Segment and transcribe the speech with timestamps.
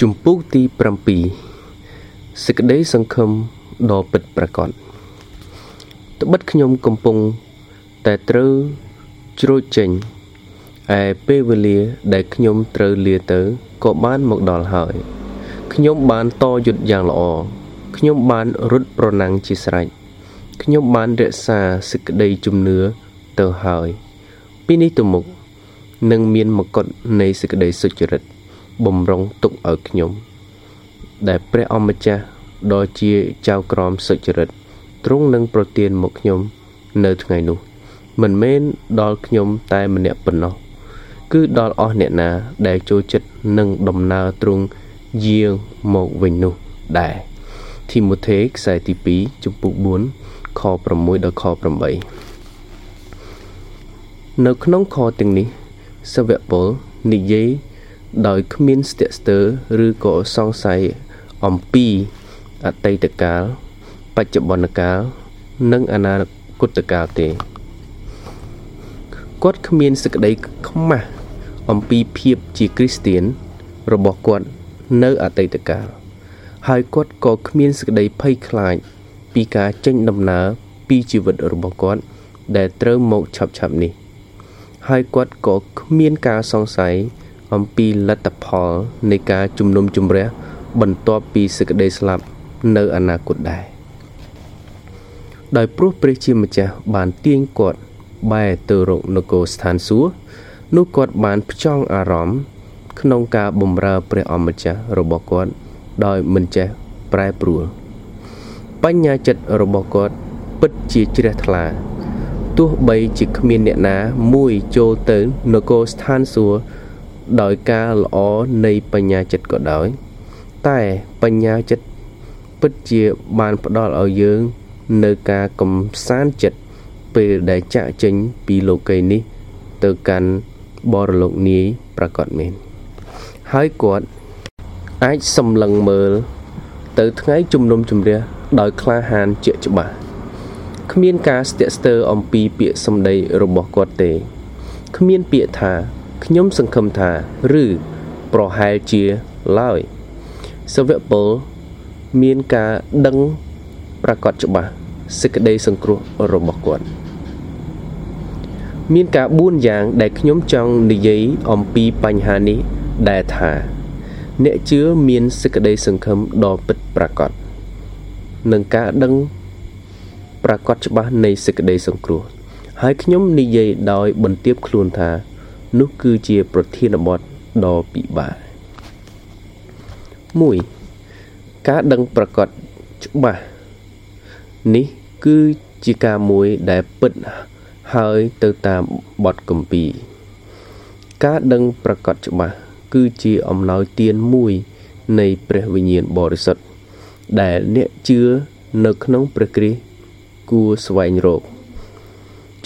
[0.00, 0.62] ជំពូកទី
[1.32, 3.30] 7សេចក្តីសង្ឃឹម
[3.90, 4.68] ដ៏ពិតប្រាកដ
[6.20, 7.16] ត្បិតខ្ញុំកំពុង
[8.06, 8.52] តែត្រូវ
[9.40, 9.90] ជ្រួចចេញ
[10.98, 11.78] ឯពេលវេលា
[12.12, 13.40] ដែលខ្ញុំត្រូវលាទៅ
[13.84, 14.94] ក៏បានមកដល់ហើយ
[15.74, 17.20] ខ្ញុំបានតយុទ្ធយ៉ាងល្អ
[17.96, 19.86] ខ្ញុំបានរត់ប្រណាំងជាស្រេច
[20.62, 22.78] ខ្ញុំបានរក្សាសេចក្តីជំនឿ
[23.40, 23.88] ទៅហើយ
[24.66, 25.24] ពីនេះទៅមុខ
[26.10, 26.86] នឹងមានមកុដ
[27.20, 28.22] នៃសេចក្តីសុចរិត
[28.84, 30.10] បំរុងទុកឲ្យខ្ញុំ
[31.28, 32.22] ដែលព្រះអម្ចាស់
[32.72, 33.12] ដ៏ជា
[33.48, 34.48] ចៅក្រមសុចរិត
[35.04, 36.40] ទ្រង់នឹងប្រទានមកខ្ញុំ
[37.04, 37.58] នៅថ្ងៃនោះ
[38.22, 38.60] មិនមែន
[39.00, 40.54] ដល់ខ្ញុំតែម្នាក់ប៉ុណ្ណោះ
[41.32, 42.30] គឺដល់អស់អ្នកណា
[42.66, 43.26] ដែលចូលចិត្ត
[43.58, 44.64] នឹងដំណើរទ្រង់
[45.24, 45.52] យាង
[45.94, 46.54] មកវិញនោះ
[46.98, 47.14] ដែរ
[47.90, 49.74] ធីម៉ូថេខ្សែទី2ជំពូក
[50.16, 51.44] 4ខ6ដល់ខ
[52.48, 55.46] 8នៅក្នុងខទាំងនេះ
[56.14, 56.66] សាវកពល
[57.12, 57.48] និយាយ
[58.28, 59.38] ដោយគ្មានស្ទាក់ស្ទើ
[59.78, 60.80] រឬក៏សង្ស័យ
[61.46, 61.86] អំពី
[62.64, 63.42] អតីតកាល
[64.16, 64.98] បច្ចុប្បន្នកាល
[65.72, 66.14] និងអនា
[66.60, 67.28] គតកាលទេ
[69.42, 70.30] គាត់គ្មានសេចក្តី
[70.68, 71.06] ខ្មាស់
[71.70, 73.22] អំពីភាពជាគ្រីស្ទៀន
[73.92, 74.46] របស់គាត់
[75.02, 75.86] នៅអតីតកាល
[76.68, 78.74] ហើយគាត់ក៏គ្មានសេចក្តីភ័យខ្លាច
[79.34, 80.46] ពីការចេញដំណើរ
[80.88, 82.00] ពីជីវិតរបស់គាត់
[82.56, 83.92] ដែលត្រូវមកឆាប់ឆាប់នេះ
[84.88, 86.94] ហើយគាត់ក៏គ្មានការសង្ស័យ
[87.54, 88.70] អំពីលទ្ធផល
[89.10, 90.26] នៃការជំនុំជម្រះ
[90.80, 92.24] បន្ទាប់ពីសេចក្តីស្លាប់
[92.76, 93.64] នៅអនាគតដែរ
[95.56, 97.78] ដោយព្រោះព្រះជាម្ចាស់បានទាញគាត់
[98.32, 100.12] បែរទៅរកនគរស្ថានសួគ៌
[100.76, 102.38] នោះគាត់បានផ្ចង់អារម្មណ៍
[103.00, 105.50] ក្នុងការបម្រើព្រះអម្ចាស់របស់គាត់
[106.04, 106.68] ដោយមិនចេះ
[107.12, 107.62] ប្រែប្រួល
[108.82, 110.14] បញ្ញាចិត្តរបស់គាត់
[110.60, 111.64] ពិតជាជ្រះថ្លា
[112.58, 113.96] ទោះបីជាគ្មានអ្នកណា
[114.34, 115.18] មួយចូលទៅ
[115.54, 116.58] នគរស្ថានសួគ៌
[117.40, 118.16] ដោយការល្អ
[118.64, 119.86] នៃបញ្ញាចិត្តក៏ដោយ
[120.68, 120.80] តែ
[121.22, 121.84] បញ្ញាចិត្ត
[122.60, 123.02] ពិតជា
[123.38, 124.40] បានផ្ដល់ឲ្យយើង
[125.04, 125.72] នៅការកំ
[126.06, 126.58] សាន្តចិត្ត
[127.14, 128.14] ពេលដែលចាក់ចេញ
[128.46, 129.20] ពីលោកីនេះ
[129.84, 130.30] ទៅកាន់
[130.92, 131.64] បរលោកនាយ
[131.96, 132.52] ប្រកបមែន
[133.52, 134.06] ហើយគាត់
[135.04, 136.12] អាចសម្លឹងមើល
[136.98, 138.18] ទៅថ្ងៃជំនុំជម្រះ
[138.60, 139.92] ដោយក្លាហានជាក់ច្បាស់
[140.92, 144.12] គ្មានការស្ទាក់ស្ទើរអំពីពាក្យសម្ដីរបស់គាត់ទេ
[144.96, 145.72] គ្មានពាក្យថា
[146.24, 147.10] ខ្ញុំសង្ឃឹមថា
[147.62, 147.64] ឬ
[148.32, 149.02] ប្រហែលជា
[149.58, 149.78] ឡើយ
[150.74, 151.28] សវពល
[152.22, 152.72] មានការ
[153.06, 153.16] ដឹង
[154.04, 154.70] ប្រកាសច្បាស់
[155.20, 155.98] សេចក្តីសង្គ្រោះ
[156.32, 156.84] របស់គាត់
[158.94, 162.58] មានការ4យ៉ាងដែលខ្ញុំចង់និយាយអំពីបញ្ហានេះ
[163.10, 163.52] ដែលថា
[164.44, 167.30] អ្នកជឿមានសេចក្តីសង្ឃឹមដ៏ពិតប្រាកដ
[168.52, 169.14] នឹងការដឹង
[170.44, 172.22] ប្រកាសច្បាស់នៃសេចក្តីសង្គ្រោះ
[172.82, 175.10] ហើយខ្ញុំនិយាយដោយបន្ទាបខ្លួនថា
[175.78, 177.20] នោះគឺជាប្រធានបទ
[177.64, 178.34] ដ៏ពិបាក
[180.80, 182.48] 1ការដឹងប្រកប
[183.04, 183.42] ច្បាស់
[184.74, 184.86] នេះ
[185.24, 185.38] គឺ
[185.84, 187.12] ជាការមួយដែលពិត
[187.94, 188.82] ហើយទៅតាម
[189.24, 189.88] បទគម្ពីរ
[191.24, 192.54] ការដឹងប្រកបច្បាស់
[192.94, 194.52] គឺជាអំណោយទានមួយ
[195.20, 196.62] នៃព្រះវិញ្ញាណបរិសុទ្ធ
[197.40, 198.20] ដែលអ្នកជឿ
[198.84, 199.80] នៅក្នុងព្រះគ្រីស្ទ
[200.50, 201.42] គួរស្វែងរក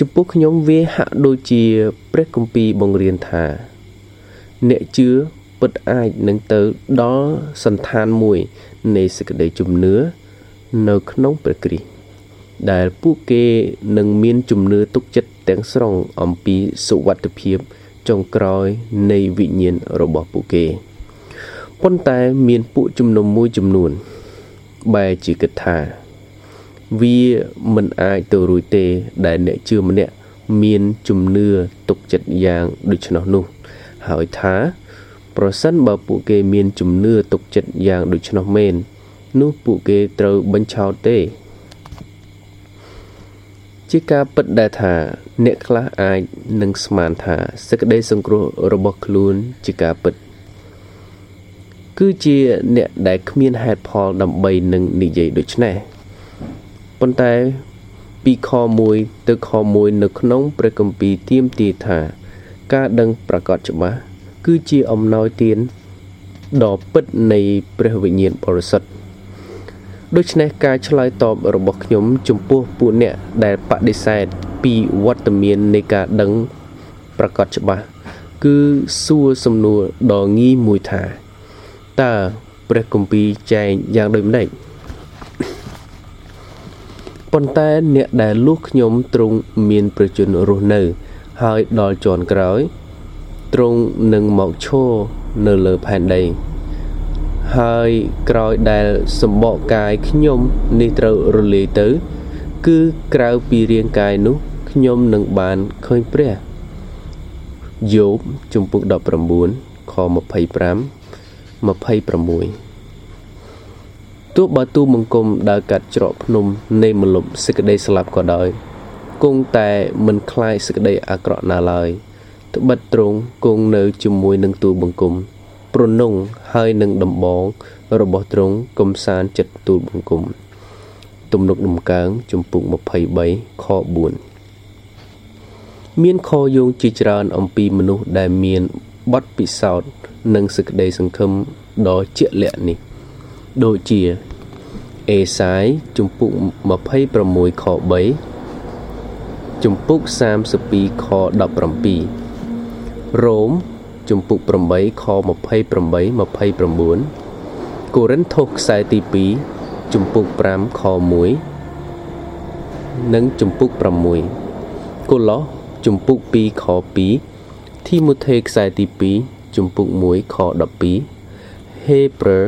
[0.01, 1.62] ចំពោះខ្ញុំវាហាក់ដូចជា
[2.12, 3.45] ព្រះគម្ពីរបង្រៀនថា
[4.69, 5.09] អ្នកជឿ
[5.61, 6.61] ពិតអាចនឹងទៅ
[7.03, 7.29] ដល់
[7.65, 8.39] សន្តានមួយ
[8.97, 9.95] នៃសេចក្តីជំនឿ
[10.89, 11.87] នៅក្នុងព្រះគ្រីស្ទ
[12.71, 13.45] ដែលពួកគេ
[13.97, 16.57] នឹងមានជំនឿទុកចិត្តទាំងស្រុងអំពី
[16.89, 17.59] សុវត្ថិភាព
[18.09, 18.67] ចុងក្រោយ
[19.11, 20.67] នៃវិញ្ញាណរបស់ពួកគេ
[21.83, 23.91] ប៉ុន្តែមានពួកជំនុំមួយចំនួន
[24.95, 26.06] បែរជាគិតថា
[27.01, 27.19] វា
[27.75, 28.85] មិនអាចទៅរួចទេ
[29.27, 30.13] ដែលអ្នកជឿម្នាក់
[30.63, 31.49] មានជំនឿ
[31.89, 33.45] ទុកចិត្តយ៉ាងដូច្នោះនោះ
[34.09, 34.55] ហើយថា
[35.37, 38.75] ប្រសិនបើពួកគេមានជំនឿទុកចិត្តយ៉ាងដូច្នោះមែន
[39.41, 41.19] នោះពួកគេត្រូវបញ្ឆោតទេ
[43.91, 44.95] ជាការពិតដែលថា
[45.45, 46.21] អ្នកខ្លះអាច
[46.61, 47.37] នឹងស្មានថា
[47.69, 48.43] សេចក្តីសង្គ្រោះ
[48.73, 49.35] របស់ខ្លួន
[49.67, 50.15] ជាការពិត
[51.99, 52.37] គឺជា
[52.77, 55.75] អ្នកដែលគ្មានហេតុផលដើម្បីនឹងនិយាយដូច្នេះ
[57.01, 57.34] ប៉ុន្តែ
[58.25, 58.51] ពីខ
[58.89, 61.98] 1ទៅខ1នៅក្នុងព្រះគម្ពីរទាមទារថា
[62.72, 63.98] ការដឹងប្រកបច្បាស់
[64.47, 65.59] គឺជាអំណោយទាន
[66.63, 67.41] ដ៏ពិតនៃ
[67.78, 68.89] ព្រះវិញ្ញាណបរិសុទ្ធ
[70.16, 73.15] ដូច្នេះការឆ្លើយតបរបស់ខ្ញុំ ចំពោះពួកអ្នក
[73.45, 74.25] ដែលបដិសេធ
[74.63, 76.31] ពីវត្តមាននៃការដឹង
[77.19, 77.84] ប្រកបច្បាស់
[78.45, 78.57] គឺ
[79.04, 79.81] សួរសំណួរ
[80.13, 81.03] ដ៏ងាយមួយថា
[82.03, 82.13] តើ
[82.69, 84.48] ព្រះគម្ពីរចែងយ៉ាងដូចម្តេច
[87.38, 89.36] ប៉ុន្តែអ្នកដែលលួសខ្ញុំទ្រង់
[89.71, 90.83] មានប្រជញ្ញរស់នៅ
[91.42, 92.60] ហើយដល់ជាន់ក្រោយ
[93.54, 93.80] ទ្រង់
[94.15, 94.91] នឹងមកឈរ
[95.47, 96.22] នៅលើផែនដី
[97.56, 97.91] ហើយ
[98.30, 98.86] ក្រោយដែល
[99.21, 100.38] សម្បកកាយខ្ញុំ
[100.80, 101.88] នេះត្រូវរលាយទៅ
[102.66, 102.78] គឺ
[103.15, 104.36] ក្រៅពីរាងកាយនោះ
[104.71, 106.33] ខ្ញុំនឹងបានឃើញព្រះ
[107.94, 108.18] យោប
[108.54, 108.83] ជំពូក
[109.33, 110.09] 19ខ25
[112.60, 112.66] 26
[114.35, 116.46] ទោះបើទូបង្គំដើរកាត់ច្រកភ្នំ
[116.84, 118.47] នៃមលុបសេចក្តីស្លាប់ក៏ដោយ
[119.23, 119.70] គង់តែ
[120.06, 121.90] មិនคลายសេចក្តីអាក្រក់ណាឡើយ
[122.56, 125.14] ត្បិតត្រង់គង់នៅជាមួយនឹងទូបង្គំ
[125.73, 126.14] ប្រនង
[126.53, 127.44] ហើយនឹងដំបង
[128.00, 130.22] របស់ទ្រង់កំសានចិត្តទូលបង្គំ
[131.32, 132.64] ទំនុកដំកើងជំពូក
[133.14, 133.66] 23ខ
[134.44, 138.62] 4មានខយោងជាច្រើនអំពីមនុស្សដែលមាន
[139.14, 139.90] បទពិសោធន៍
[140.35, 141.32] និងសេចក្តីសង្ឃឹម
[141.88, 142.78] ដ៏ជាក់លាក់នេះ
[143.65, 144.03] ដូចជា
[145.11, 145.65] អេសាយ
[145.99, 146.33] ជំពូក
[146.97, 147.65] 26ខ
[148.45, 150.01] 3ជំពូក
[150.53, 151.07] 32ខ
[152.31, 153.51] 17រ៉ូម
[154.11, 155.05] ជំពូក8ខ
[155.55, 155.73] 28
[156.97, 158.99] 29កូរិនថូសខ្សែទី
[159.47, 160.83] 2ជំពូក5ខ
[161.97, 163.71] 1និងជំពូក
[164.41, 165.43] 6កូឡូស
[165.87, 166.65] ជំពូក2ខ
[167.27, 168.85] 2ធីម៉ូថេខ្សែទី
[169.21, 170.37] 2ជំពូក1ខ
[171.11, 172.47] 12ហេព្រើរ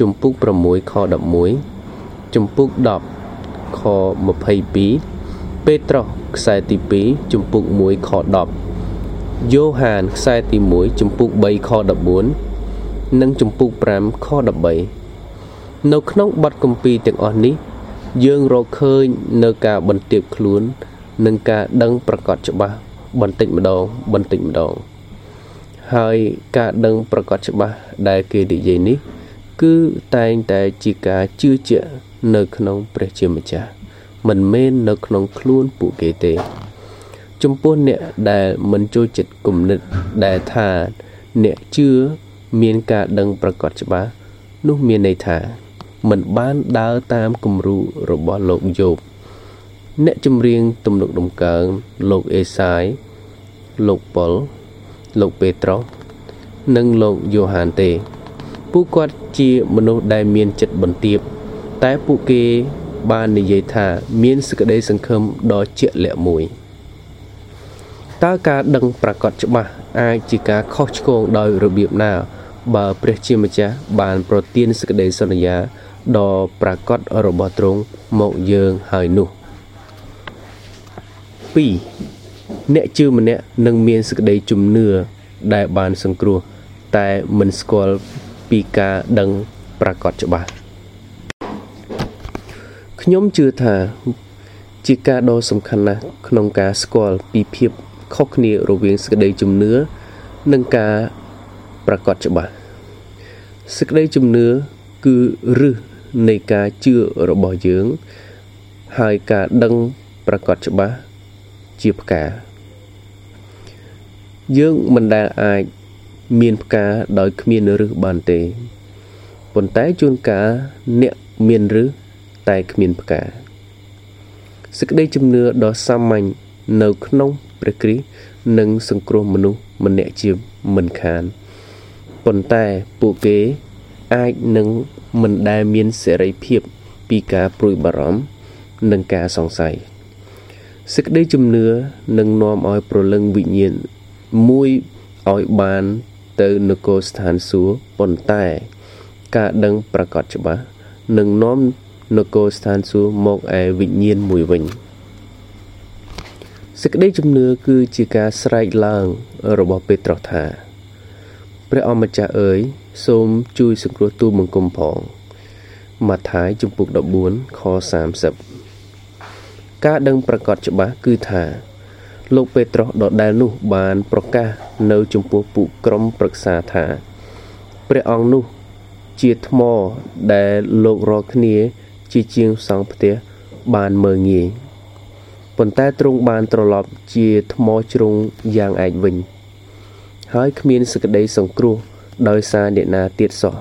[0.00, 0.94] ជំពូក6ខ
[1.62, 2.68] 11ជំពូក
[3.24, 3.80] 10ខ
[4.54, 6.06] 22ពេត្រុស
[6.36, 8.10] ខ្សែទី2ជំពូក1ខ
[8.76, 11.70] 10យ៉ូហានខ្សែទី1ជំពូក3ខ
[12.46, 14.28] 14និងជំពូក5ខ
[15.08, 17.54] 13នៅក្នុងបទគម្ពីរទាំងអស់នេះ
[18.24, 19.04] យើងរកឃើញ
[19.44, 20.62] នៅការបន្ទាបខ្លួន
[21.26, 22.76] និងការដឹងប្រកបច្បាស់
[23.20, 24.72] បន្តិចម្ដងបន្តិចម្ដង
[25.94, 26.16] ហើយ
[26.56, 27.74] ការដឹងប្រកបច្បាស់
[28.08, 28.96] ដែលគេនិយាយនេះ
[29.62, 29.74] គឺ
[30.16, 31.88] តែងតែជាការជឿជាក់
[32.34, 33.68] នៅក្នុងព្រះជាម្ចាស់
[34.28, 36.34] មិនមែននៅក្នុងខ្លួនពួកគេទេ
[37.42, 38.00] ចំពោះអ្នក
[38.30, 39.78] ដែលមិនចូលចិត្តគំនិត
[40.24, 40.68] ដែលថា
[41.44, 41.88] អ្នកជឿ
[42.60, 44.10] មានការដឹងប្រកបច្បាស់
[44.66, 45.38] នោះមានន័យថា
[46.10, 47.78] មិនបានដើរតាមគំរូ
[48.10, 48.96] របស់លោកយោប
[50.04, 51.64] អ្នកចម្រៀងទំនុកដំកើង
[52.10, 52.82] លោកអេសាយ
[53.88, 54.32] លោកប៉ុល
[55.20, 55.80] លោកពេត្រុស
[56.76, 57.90] និងលោកយ៉ូហានទេ
[58.72, 61.18] ពួកគាត់ជាមនុស្សដែលមានចិត្តបន្ទាប
[61.84, 62.42] តែពួកគេ
[63.10, 63.86] បាននិយាយថា
[64.22, 65.22] មានសេចក្តីសង្ឃឹម
[65.52, 66.42] ដ៏ជាក់លាក់មួយ
[68.24, 69.70] តើការដឹងប្រកាសច្បាស់
[70.00, 72.12] អាចជាការខុសឆ្គងដោយរបៀបណា
[72.74, 75.56] បើព្រះជាម្ចាស់បានប្រទានសេចក្តីសន្យា
[76.18, 77.80] ដ៏ប្រកបរបស់ទ្រង់
[78.20, 79.28] មកយើងហើយនោះ
[81.56, 84.86] 2អ្នកជឿម្នាក់នឹងមានសេចក្តីជំនឿ
[85.54, 86.38] ដែលបានសង្គ្រោះ
[86.96, 87.94] តែមិនស្គាល់
[88.50, 89.30] ពីការដឹង
[89.80, 90.48] ប្រកបច្បាស់
[93.00, 93.74] ខ្ញុំជឿថា
[94.86, 97.70] ជាការដ៏សំខាន់ណាស់ក្នុងការស្គាល់ពីភាព
[98.14, 99.72] ខុសគ្នារវាងសេចក្តីជំនឿ
[100.52, 100.94] និងការ
[101.86, 102.50] ប្រកបច្បាស់
[103.76, 104.46] សេចក្តីជំនឿ
[105.06, 105.16] គឺ
[105.60, 105.76] រឹស
[106.28, 106.94] នៃការជឿ
[107.30, 107.84] របស់យើង
[108.98, 109.74] ហើយការដឹង
[110.26, 110.94] ប្រកបច្បាស់
[111.80, 112.24] ជាផ្កា
[114.58, 115.62] យើងមិនដែលអាច
[116.40, 116.86] មានផ្កា
[117.18, 118.40] ដោយគ្មានឫសបានទេ
[119.54, 120.48] ប៉ុន្តែជួនកាល
[121.00, 121.14] អ្នក
[121.48, 121.86] មានឫស
[122.48, 123.22] តែគ្មានផ្កា
[124.78, 126.26] សេចក្តីជំនឿដ៏សាមញ្ញ
[126.82, 127.30] នៅក្នុង
[127.60, 128.04] ព្រះគ្រីស្ទ
[128.58, 130.30] នឹងសង្គ្រោះមនុស្សម្នាក់ជា
[130.74, 131.22] មិនខាន
[132.24, 132.64] ប៉ុន្តែ
[133.00, 133.38] ពួកគេ
[134.14, 134.68] អាចនឹង
[135.22, 136.60] មិនដែលមានសេរីភាព
[137.08, 138.20] ពីការព្រួយបារម្ភ
[138.90, 139.74] និងការសង្ស័យ
[140.94, 141.66] សេចក្តីជំនឿ
[142.18, 143.74] នឹងនាំឲ្យប្រលឹងវិញ្ញាណ
[144.48, 144.68] មួយ
[145.30, 145.84] ឲ្យបាន
[146.40, 148.44] ទៅនគរស្ថានសួគ៌ប៉ុន្តែ
[149.36, 150.62] ការដឹងប្រកបច្បាស់
[151.18, 151.58] នឹងនាំ
[152.18, 154.62] នគរស្ថានសួគ៌មកឯវិញ្ញាណមួយវិញ
[156.82, 159.06] សេចក្តីជំនឿគឺជាការស្រែកឡើង
[159.58, 160.44] របស់ពេត្រុសថា
[161.70, 162.58] ព្រះអម្ចាស់អើយ
[163.06, 163.28] សូម
[163.58, 164.98] ជួយសង្គ្រោះទូលបង្គំផង
[166.08, 166.88] ម៉ាថាយជំពូក
[167.24, 167.60] 14ខ
[168.78, 171.42] 30ការដឹងប្រកាសច្បាស់គឺថា
[172.34, 174.48] លោកពេត្រុសដដែលនោះបានប្រកាស
[174.90, 176.84] នៅចំពោះពួកក្រុមប្រឹក្សាថា
[177.88, 178.44] ព្រះអង្គនោះ
[179.20, 179.60] ជាថ្ម
[180.34, 181.56] ដែលលោករកគ្នា
[182.12, 183.14] ជាជាងសង់ផ្ទះ
[183.74, 184.46] បានមើងងាយ
[185.56, 188.14] ប៉ុន្តែទ្រង់បានត្រឡប់ជាថ្មជ្រុង
[188.56, 189.16] យ៉ាងឯកវិញ
[190.34, 191.76] ហើយគ្មានសក្តីសង្គ្រោះ
[192.28, 193.54] ដោយសារអ្នកណាទៀតសោះ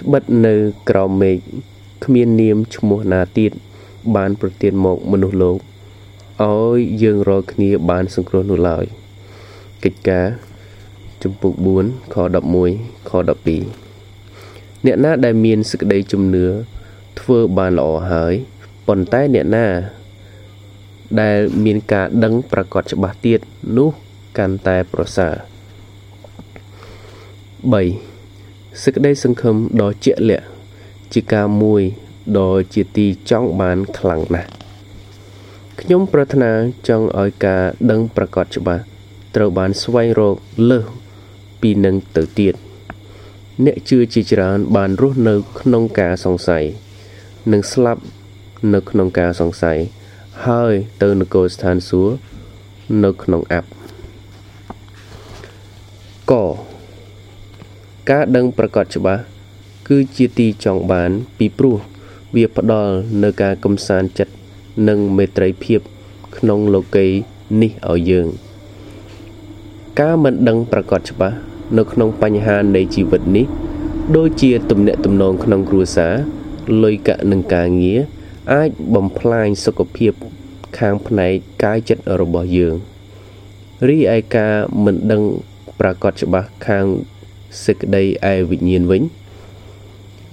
[0.00, 0.54] ត្បិតនៅ
[0.90, 1.36] ក្រោមមេឃ
[2.04, 3.52] គ្មាននាមឈ្មោះណាទៀត
[4.16, 5.58] បានប្រទានមកមនុស្សលោក
[6.44, 8.84] ឲ្យយើងរាល់គ្នាបានសង្គ្រោះនោះឡើយ
[9.84, 10.26] កិច្ចការ
[11.22, 12.16] ជំពូក4ខ
[12.64, 16.46] 11ខ12អ្នកណាដែលមានសេចក្តីជំនឿ
[17.20, 18.34] ធ្វើបានល្អហើយ
[18.86, 19.66] ប៉ុន្តែអ្នកណា
[21.20, 23.40] ដែលមានការដឹងប្រកបច្បាស់ទៀត
[23.76, 23.90] នោះ
[24.38, 25.34] កាន់តែប្រសើរ
[27.74, 30.46] 3សេចក្តីសង្ឃឹមដ៏ជាក់លាក់
[31.12, 31.82] ជាការមួយ
[32.38, 34.55] ដ៏ជាទីចង់បានខ្លាំងណាស់
[35.80, 36.52] ខ្ញុំប្រាថ្នា
[36.88, 38.82] ចង់ឲ្យការដឹងប្រកាសច្បាស់
[39.36, 40.36] ត្រូវបានស្វែងរក
[40.70, 40.84] លើស
[41.60, 42.54] ពីនឹងទៅទៀត
[43.64, 46.64] អ្នកជឿជាច្រើនបានរស់នៅក្នុងការសង្ស័យ
[47.52, 48.02] និងស្លាប់
[48.74, 49.78] នៅក្នុងការសង្ស័យ
[50.46, 52.14] ហើយទៅនគរស្ថានសួគ៌
[53.04, 53.68] នៅក្នុងអាប់
[56.32, 56.34] ក
[58.10, 59.22] ការដឹងប្រកាសច្បាស់
[59.88, 61.76] គឺជាទីចង់បានពីព្រោះ
[62.34, 64.35] វាផ្ដល់នៅការកំសាន្តចិត្ត
[64.88, 65.80] និងមេត្រីភាព
[66.36, 67.06] ក្នុងលោកី
[67.62, 68.28] នេះឲ្យយើង
[70.00, 71.36] ការមិនដឹងប្រកាសច្បាស់
[71.78, 73.46] នៅក្នុងបញ្ហានៃជីវិតនេះ
[74.16, 76.14] ដូចជាទំនាក់ទំនងក្នុងគ្រួសារ
[76.82, 78.00] លុយកាក់និងការងារ
[78.52, 80.12] អាចបំផ្លាញសុខភាព
[80.78, 81.32] ខាងផ្នែក
[81.64, 82.74] កាយចិត្តរបស់យើង
[83.88, 84.54] រីឯការ
[84.84, 85.22] មិនដឹង
[85.80, 86.86] ប្រកាសច្បាស់ខាង
[87.64, 88.02] សេចក្តី
[88.32, 89.02] ឯវិញ្ញាណវិញ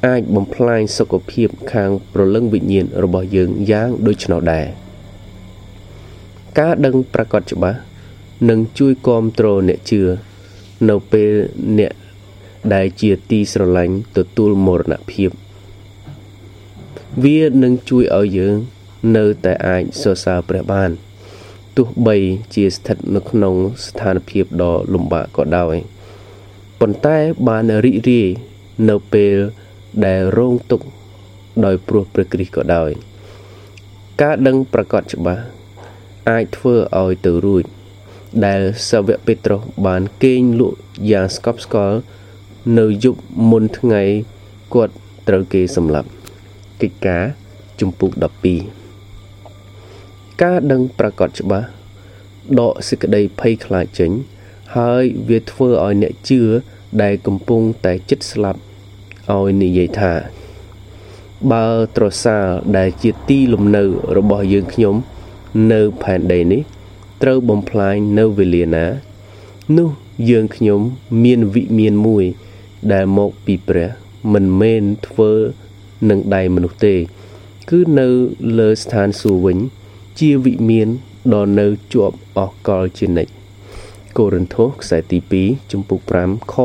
[0.05, 4.65] អាចបំផ្លាញសុខភាពខាងប្រលឹងវិញ្ញាណរបស់យើងយ៉ាងដូចនោះដែរ
[6.59, 7.79] ការដឹងប្រកាសច្បាស់
[8.49, 10.01] នឹងជួយគ្រប់គ្រងអ្នកជឿ
[10.89, 11.31] នៅពេល
[11.79, 11.93] អ្នក
[12.73, 15.29] ដែលជាទីស្រឡាញ់ទទួលមរណភាព
[17.23, 18.55] វានឹងជួយឲ្យយើង
[19.17, 20.91] នៅតែអាចសរសើរព្រះបាន
[21.77, 22.17] ទោះបី
[22.55, 23.55] ជាស្ថិតនៅក្នុង
[23.85, 25.75] ស្ថានភាពដ៏លំបាកក៏ដោយ
[26.79, 27.17] ប៉ុន្តែ
[27.47, 28.27] បានរីករាយ
[28.89, 29.35] នៅពេល
[30.05, 30.85] ដែលរងទុក្ខ
[31.65, 32.89] ដោយព្រោះព្រះគ្រីស្ទក៏ដោយ
[34.21, 35.43] ការដឹងប្រកាសច្បាស់
[36.29, 37.63] អាចធ្វើឲ្យទៅរួច
[38.45, 40.77] ដែលសាវកពេត្រុសបានគេងលក់
[41.11, 41.97] យ៉ាងស្កប់ស្កល់
[42.79, 44.01] នៅយប់មុនថ្ងៃ
[44.73, 44.93] គាត់
[45.27, 46.09] ត្រូវគេសម្លាប់
[46.81, 47.23] កិច្ចការ
[47.79, 48.11] ជំពូក
[49.31, 51.67] 12ការដឹងប្រកាសច្បាស់
[52.59, 54.11] ដកសេចក្តីភ័យខ្លាចចេញ
[54.77, 56.41] ហើយវាធ្វើឲ្យអ្នកជឿ
[57.01, 58.59] ដែលកំពុងតែចិត្តស្លាប់
[59.31, 60.13] ឲ្យនិយាយថា
[61.51, 63.83] បើត្រសាលដែលជាទីលំនៅ
[64.17, 64.95] របស់យើងខ្ញុំ
[65.71, 66.61] នៅផែនដីនេះ
[67.21, 68.85] ត្រូវបំផ្លាញនៅវេលាណា
[69.77, 69.89] នោះ
[70.29, 70.79] យើងខ្ញុំ
[71.23, 72.25] មានវិមានមួយ
[72.93, 73.89] ដែលមកពីព្រះ
[74.33, 75.31] មិនមែនធ្វើ
[76.09, 76.95] នឹងដៃមនុស្សទេ
[77.69, 78.07] គឺនៅ
[78.59, 79.57] លើស្ថានសួគ៌វិញ
[80.19, 80.87] ជាវិមាន
[81.33, 83.31] ដ៏នៅជាប់អស់កលជានិច្ច
[84.17, 86.55] កូរិនថូសខ្សែទី2ចំពុក5ខ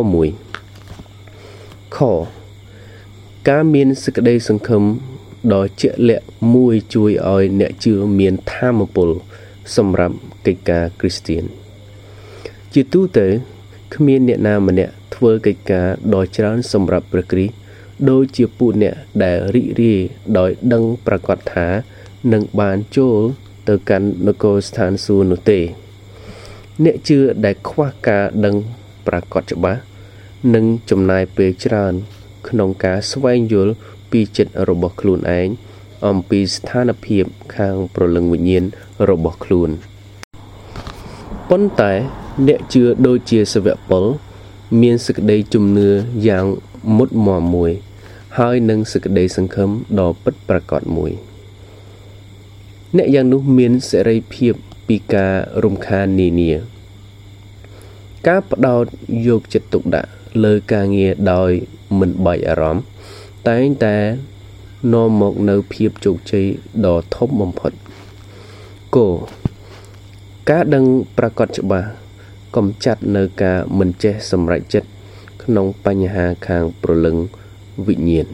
[0.72, 1.98] 1ខ
[3.49, 4.83] ការមានសេចក្តីសង្ឃឹម
[5.52, 9.11] ដ៏ជាក់លាក់មួយជួយឲ្យអ្នកជឿមានធម៌ពល
[9.76, 11.45] សម្រាប់កិច្ចការគ្រីស្ទៀន
[12.73, 13.26] ជាទូទៅ
[13.95, 17.55] គ្មានអ្នកណាម្នាក់ធ្វើកិច្ចការដ៏ច្រើនសម្រាប់ព្រះគ្រីស្ទ
[18.11, 20.00] ដូចជាពួកអ្នកដែលរីករាយ
[20.38, 21.69] ដោយដឹងប្រកាសថា
[22.33, 23.19] នឹងបានចូល
[23.69, 25.61] ទៅកាន់នគរស្ថានសួគ៌នោះទេ
[26.85, 28.55] អ្នកជឿដែលខ្វះការដឹង
[29.07, 29.81] ប្រកាសច្បាស់
[30.55, 31.95] នឹងចំណាយពេលច្រើន
[32.49, 33.75] ក្នុងការស្វែងយល់
[34.11, 35.49] ពីចិត្តរបស់ខ្លួនឯង
[36.07, 37.25] អំពីស្ថានភាព
[37.57, 38.64] ខាងប្រលឹងវិញ្ញាណ
[39.09, 39.71] របស់ខ្លួន
[41.49, 41.93] ប៉ុន្តែ
[42.49, 44.05] អ្នកជឿដូចជាសវៈពល
[44.81, 45.90] មានសេចក្តីជំនឿ
[46.28, 46.45] យ៉ាង
[46.97, 47.73] មុតមមមួយ
[48.38, 51.12] ហើយនឹងសេចក្តីសង្ឃឹមដ៏ពិតប្រាកដមួយ
[52.97, 54.55] អ្នកយ៉ាងនោះមានសេរីភាព
[54.88, 56.52] ពីការរំខាននានា
[58.26, 58.85] ការផ្ដោត
[59.28, 60.11] យកចិត្តទុកដាក់
[60.45, 61.50] លើការងារដោយ
[61.99, 62.85] មិនបែកអារម្មណ៍
[63.49, 63.97] តែងតែ
[64.92, 66.47] នាំមកនៅភាពជោគជ័យ
[66.87, 67.73] ដ៏ធំបំផុត
[68.97, 69.07] គោ
[70.50, 70.85] ការដឹង
[71.18, 71.88] ប្រកាសច្បាស់
[72.57, 74.88] កំចាត់នៅការមិនចេះសម្រេចចិត្ត
[75.42, 77.16] ក្នុងបញ្ហាខាងប្រលឹង
[77.87, 78.26] វិញ្ញាណ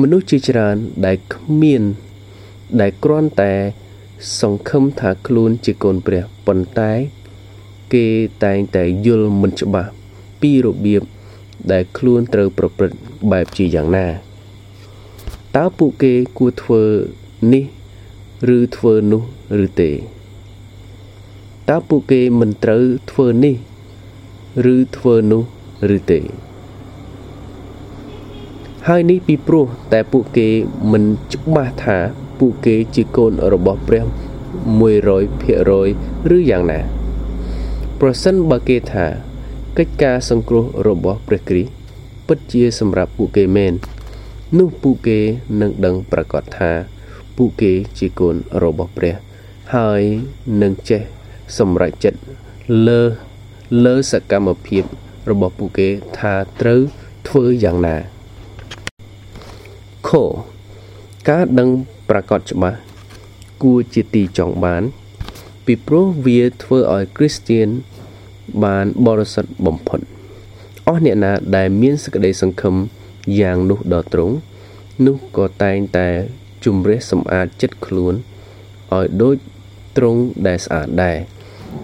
[0.00, 1.82] មនុស្សជាច្រើនដែលគ្មាន
[2.80, 3.52] ដែលគ្រាន់តែ
[4.40, 6.92] សង្ឃឹមថាខ្លួនជាកូនព្រះប៉ុន្តែ
[7.94, 8.06] គេ
[8.44, 9.90] តែងតែយល់មិនច្បាស់
[10.40, 11.02] ពីរបៀប
[11.72, 12.98] ដែលខ្លួនត្រូវប្រព្រឹត្ត
[13.32, 14.06] បែបជាយ៉ាងណា
[15.56, 16.82] តើពួកគេគួរធ្វើ
[17.52, 17.64] នេះ
[18.56, 19.22] ឬធ្វើនោះ
[19.64, 19.90] ឬទេ
[21.70, 23.56] តើពួកគេមិនត្រូវធ្វើនេះ
[24.74, 25.42] ឬធ្វើនោះ
[25.96, 26.20] ឬទេ
[28.86, 30.48] ហើយនេះពីព្រោះតែពួកគេ
[30.92, 31.98] មិនច្បាស់ថា
[32.38, 34.04] ពួកគេជាកូនរបស់ព្រះ
[34.76, 36.80] 100%ឬយ៉ាងណា
[38.00, 39.06] ប្រសិនបើគេថា
[39.80, 41.72] កិច្ចការសង្គ្រោះរបស់ព្រះគ្រីស្ទ
[42.28, 43.72] ពិតជាសម្រាប់ពួកគេមែន
[44.58, 45.18] នោះពួកគេ
[45.60, 46.70] នឹងដឹងប្រកាសថា
[47.36, 49.14] ពួកគេជាកូនរបស់ព្រះ
[49.74, 50.02] ហើយ
[50.62, 51.02] នឹងចេះ
[51.58, 52.18] សម្រេចចិត្ត
[52.86, 53.00] លើ
[53.84, 54.84] លើសកម្មភាព
[55.30, 56.80] របស់ពួកគេថាត្រូវ
[57.28, 57.96] ធ្វើយ៉ាងណា
[60.08, 60.10] ខ
[61.28, 61.68] ការដឹង
[62.10, 62.78] ប្រកាសច្បាស់
[63.62, 64.82] គួរជាទីចង់បាន
[65.66, 67.68] ពីព្រោះវាធ្វើឲ្យគ្រីស្ទៀន
[68.64, 70.00] បានបរិសុទ្ធបំផុត
[70.86, 72.74] អស់អ្នកណាដែលមានសេចក្តីសង្ឃឹម
[73.40, 74.34] យ៉ាងនោះដល់ត្រង់
[75.06, 76.08] នោះក៏តែងតែ
[76.64, 78.14] ជំរះសម្អាតចិត្តខ្លួន
[78.94, 79.36] ឲ្យដូច
[79.96, 81.18] ទ្រង់ដែលស្អាតដែរ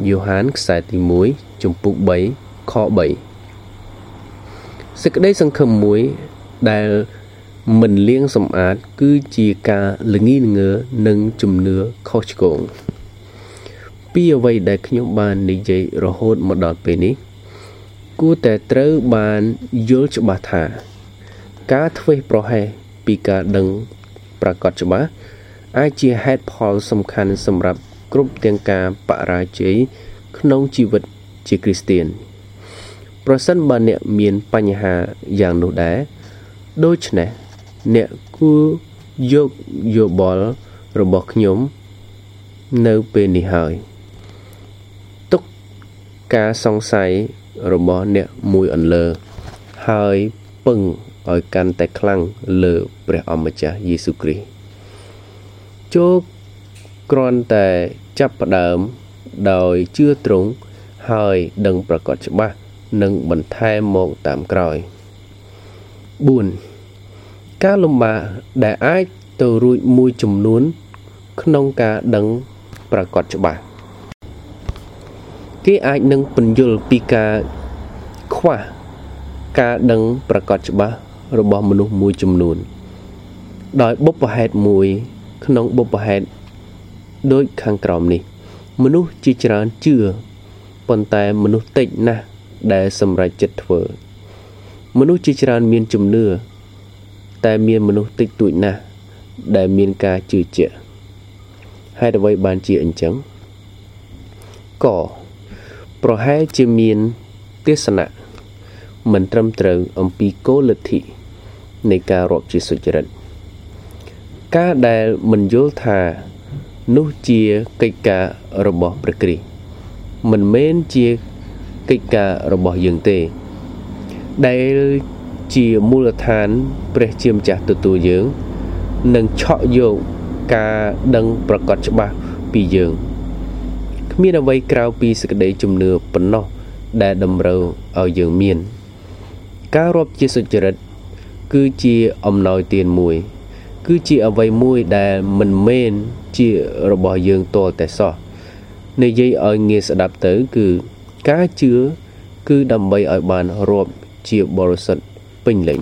[0.08, 0.96] យ៉ូហានខ្សែទី
[1.30, 1.94] 1ជំពូក
[2.34, 3.32] 3ខ3
[5.02, 6.00] សេចក្តីសង្ឃឹមមួយ
[6.70, 6.88] ដែល
[7.80, 10.70] មិនលៀងសម្អាត គឺជាការល្ងីល្ងើ
[11.06, 11.76] និងជំនឿ
[12.08, 12.58] ខុសឆ្គង
[14.12, 17.14] ពីអ្វីដែលខ្ញុំបាននិយាយរហូតមកដល់ពេលនេះ
[18.20, 19.40] គួរតែត្រូវបាន
[19.90, 20.62] យល់ច្បាស់ថា
[21.72, 22.66] ការធ្វេសប្រហែស
[23.06, 23.66] ពីការដឹង
[24.42, 25.08] ប្រកបច្បាស់
[25.78, 27.80] អាចជាហេតុផលសំខាន់សម្រាប់
[28.12, 29.76] គ្រប់ទាំងការបរាជ័យ
[30.38, 31.02] ក្នុងជីវិត
[31.48, 32.06] ជាគ្រីស្ទៀន
[33.26, 34.94] ប្រសិនបើអ្នកមានបញ្ហា
[35.40, 35.98] យ៉ាងនោះដែរ
[36.84, 37.28] ដូច្នេះ
[37.94, 38.62] អ្នកគួរ
[39.32, 39.48] យក
[39.96, 40.44] យោបល់
[41.00, 41.58] របស់ខ្ញុំ
[42.86, 43.91] នៅពេលនេះហើយទុក
[46.34, 47.10] ការសង្ស័យ
[47.72, 49.04] របស់អ្នកមួយអន្លើ
[49.88, 50.16] ហើយ
[50.66, 50.80] ពឹង
[51.30, 52.20] ឲ្យកាន់តែខ្លាំង
[52.62, 52.74] លើ
[53.06, 54.44] ព្រះអម្ចាស់យេស៊ូវគ្រីស្ទ
[55.94, 56.12] ចូល
[57.10, 57.68] គ្រាន់តែ
[58.18, 58.78] ចាប់ផ្ដើម
[59.52, 60.48] ដោយជឿត្រង់
[61.10, 61.36] ហើយ
[61.66, 62.54] ដឹងប្រកបច្បាស់
[63.02, 64.76] និងបន្ថែមមកតាមក្រោយ
[66.80, 68.18] 4ការលំបាក
[68.64, 69.04] ដែលអាច
[69.40, 70.62] ទៅរួចមួយចំនួន
[71.42, 72.26] ក្នុងការដឹង
[72.92, 73.60] ប្រកបច្បាស់
[75.66, 77.32] គេអាចនឹងពន្យល់ពីការ
[78.34, 78.58] ខ្វះ
[79.58, 80.00] ការដឹង
[80.30, 80.96] ប្រកបច្បាស់
[81.38, 82.56] របស់មនុស្សមួយចំនួន
[83.82, 84.86] ដោយបុព្វហេតុមួយ
[85.44, 86.26] ក្នុងបុព្វហេតុ
[87.32, 88.20] ដូចខាងក្រោមនេះ
[88.82, 89.96] មនុស្សជាច្រើនជឿ
[90.88, 92.22] ប៉ុន្តែមនុស្សតិចណាស់
[92.72, 93.80] ដែលសម្រេចចិត្តធ្វើ
[94.98, 96.24] មនុស្សជាច្រើនមានជំនឿ
[97.44, 98.80] តែមានមនុស្សតិចតួចណាស់
[99.56, 100.74] ដែលមានការជឿជាក់
[102.00, 103.14] ហេតុអ្វីបានជាអញ្ចឹង
[104.84, 104.86] ក
[106.02, 106.98] ប្រហែលជាមាន
[107.66, 108.06] ទេសនៈ
[109.12, 111.00] មិនត្រឹមត្រូវអំពីគោលលទ្ធិ
[111.90, 113.04] នៃការរាប់ជាសុចរិត
[114.56, 115.98] ការដែលមិនយល់ថា
[116.96, 117.40] នោះជា
[117.82, 118.24] កិច្ចការ
[118.66, 119.44] របស់ព្រះគ្រីស្ទ
[120.30, 121.06] មិនមែនជា
[121.90, 123.18] កិច្ចការរបស់យើងទេ
[124.46, 124.78] ដែល
[125.54, 126.48] ជាមូលដ្ឋាន
[126.94, 128.24] ព្រះជាម្ចាស់ទទួលយើង
[129.14, 129.96] និងឆក់យក
[130.54, 130.78] ការ
[131.16, 132.14] ដឹងប្រកបច្បាស់
[132.52, 136.44] ពីយើងគ្មានអ្វីក្រៅពីសេចក្តីជំនឿប៉ុណ្ណោះ
[137.02, 137.60] ដែលតម្រូវ
[138.00, 138.58] ឲ្យយើងមាន
[139.76, 140.74] ការរាប់ជាសុចរិត
[141.52, 143.16] គឺជាអំណោយទានមួយ
[143.86, 145.92] គឺជាអ្វីមួយដែលមិនមែន
[146.36, 146.48] ជា
[146.90, 148.12] របស់យើងទាល់តែសោះ
[149.02, 150.66] និយាយឲ្យងាយស្ដាប់ទៅគឺ
[151.30, 151.72] ការជឿ
[152.48, 153.92] គឺដើម្បីឲ្យបានរាប់
[154.28, 155.04] ជាបរិសុទ្ធ
[155.44, 155.80] ពេញលេញ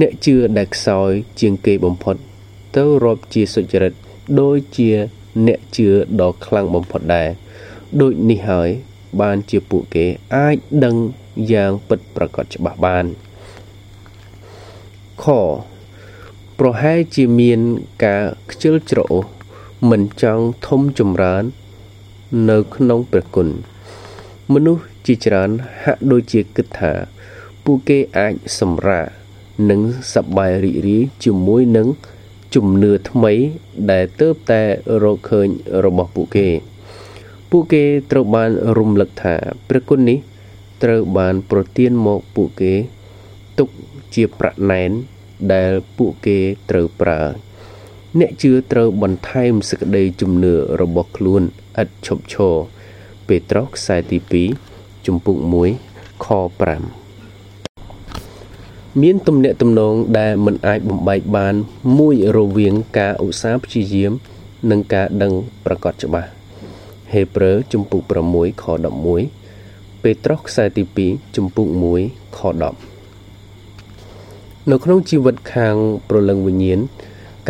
[0.00, 1.10] អ្នកជឿដែលខ្សោយ
[1.40, 2.16] ជាងគេបំផុត
[2.76, 3.92] ទៅរាប់ជាសុចរិត
[4.40, 4.90] ដូចជា
[5.46, 5.88] អ្នកជឿ
[6.20, 7.28] ដ៏ខ្លាំងបំផុតដែរ
[8.00, 8.68] ដូចនេះហើយ
[9.20, 10.96] បានជាពួកគេអាចដឹង
[11.52, 13.04] យ៉ាងពិតប្រាកដច្បាស់បាន
[15.22, 15.24] ខ
[16.58, 17.60] ប្រហែលជាមាន
[18.04, 19.24] ការខ្ជិលច្រអូស
[19.90, 21.44] មិនចង់ធំចម្រើន
[22.50, 23.48] នៅក្នុងព្រះគុណ
[24.52, 25.50] មនុស្សជាច្រើន
[25.82, 26.92] ហាក់ដូចជាគិតថា
[27.64, 29.06] ពួកគេអាចសម្រាក
[29.70, 29.80] និង
[30.14, 31.88] សប្បាយរីករាយជាមួយនឹង
[32.54, 33.32] ជំនឿថ្មី
[33.90, 34.62] ដែលទៅតែ
[35.02, 35.48] រកឃើញ
[35.84, 36.48] របស់ពួកគេ
[37.50, 39.34] ពួកគេត្រូវបានរំលឹកថា
[39.68, 40.18] ព្រះគុណនេះ
[40.82, 42.74] ត្រូវបានប្រទានមកពួកគេ
[43.58, 43.68] ទុក
[44.14, 44.90] ជាប្រាក់ណែន
[45.52, 46.38] ដែលពួកគេ
[46.70, 47.20] ត្រូវប្រើ
[48.18, 51.42] អ្នកជឿត្រូវបន្ថែមសេចក្តីជំនឿរបស់ខ្លួន
[51.82, 52.54] ឥតឈប់ឈរ
[53.28, 54.18] ពេត្រុសខ្សែទី
[54.62, 55.38] 2ជំពូក
[55.82, 56.26] 1ខ
[56.68, 57.01] 5
[59.00, 61.54] មានទំនាក់ទំនងដែលមិនអាចបំបែកបាន
[61.98, 64.12] មួយរវាងការឧស្សាហ៍ព្យាយាម
[64.70, 65.32] និងការដឹង
[65.64, 66.30] ប្រកបច្បាស់
[67.12, 68.02] ហេព្រើរជំពូក
[68.32, 68.64] 6ខ
[69.34, 71.68] 11ពេត្រុសខ្សែទី2ជំពូក
[72.02, 72.40] 1ខ
[73.16, 75.76] 10នៅក្នុងជីវិតខាង
[76.08, 76.80] ប្រលឹងវិញ្ញាណ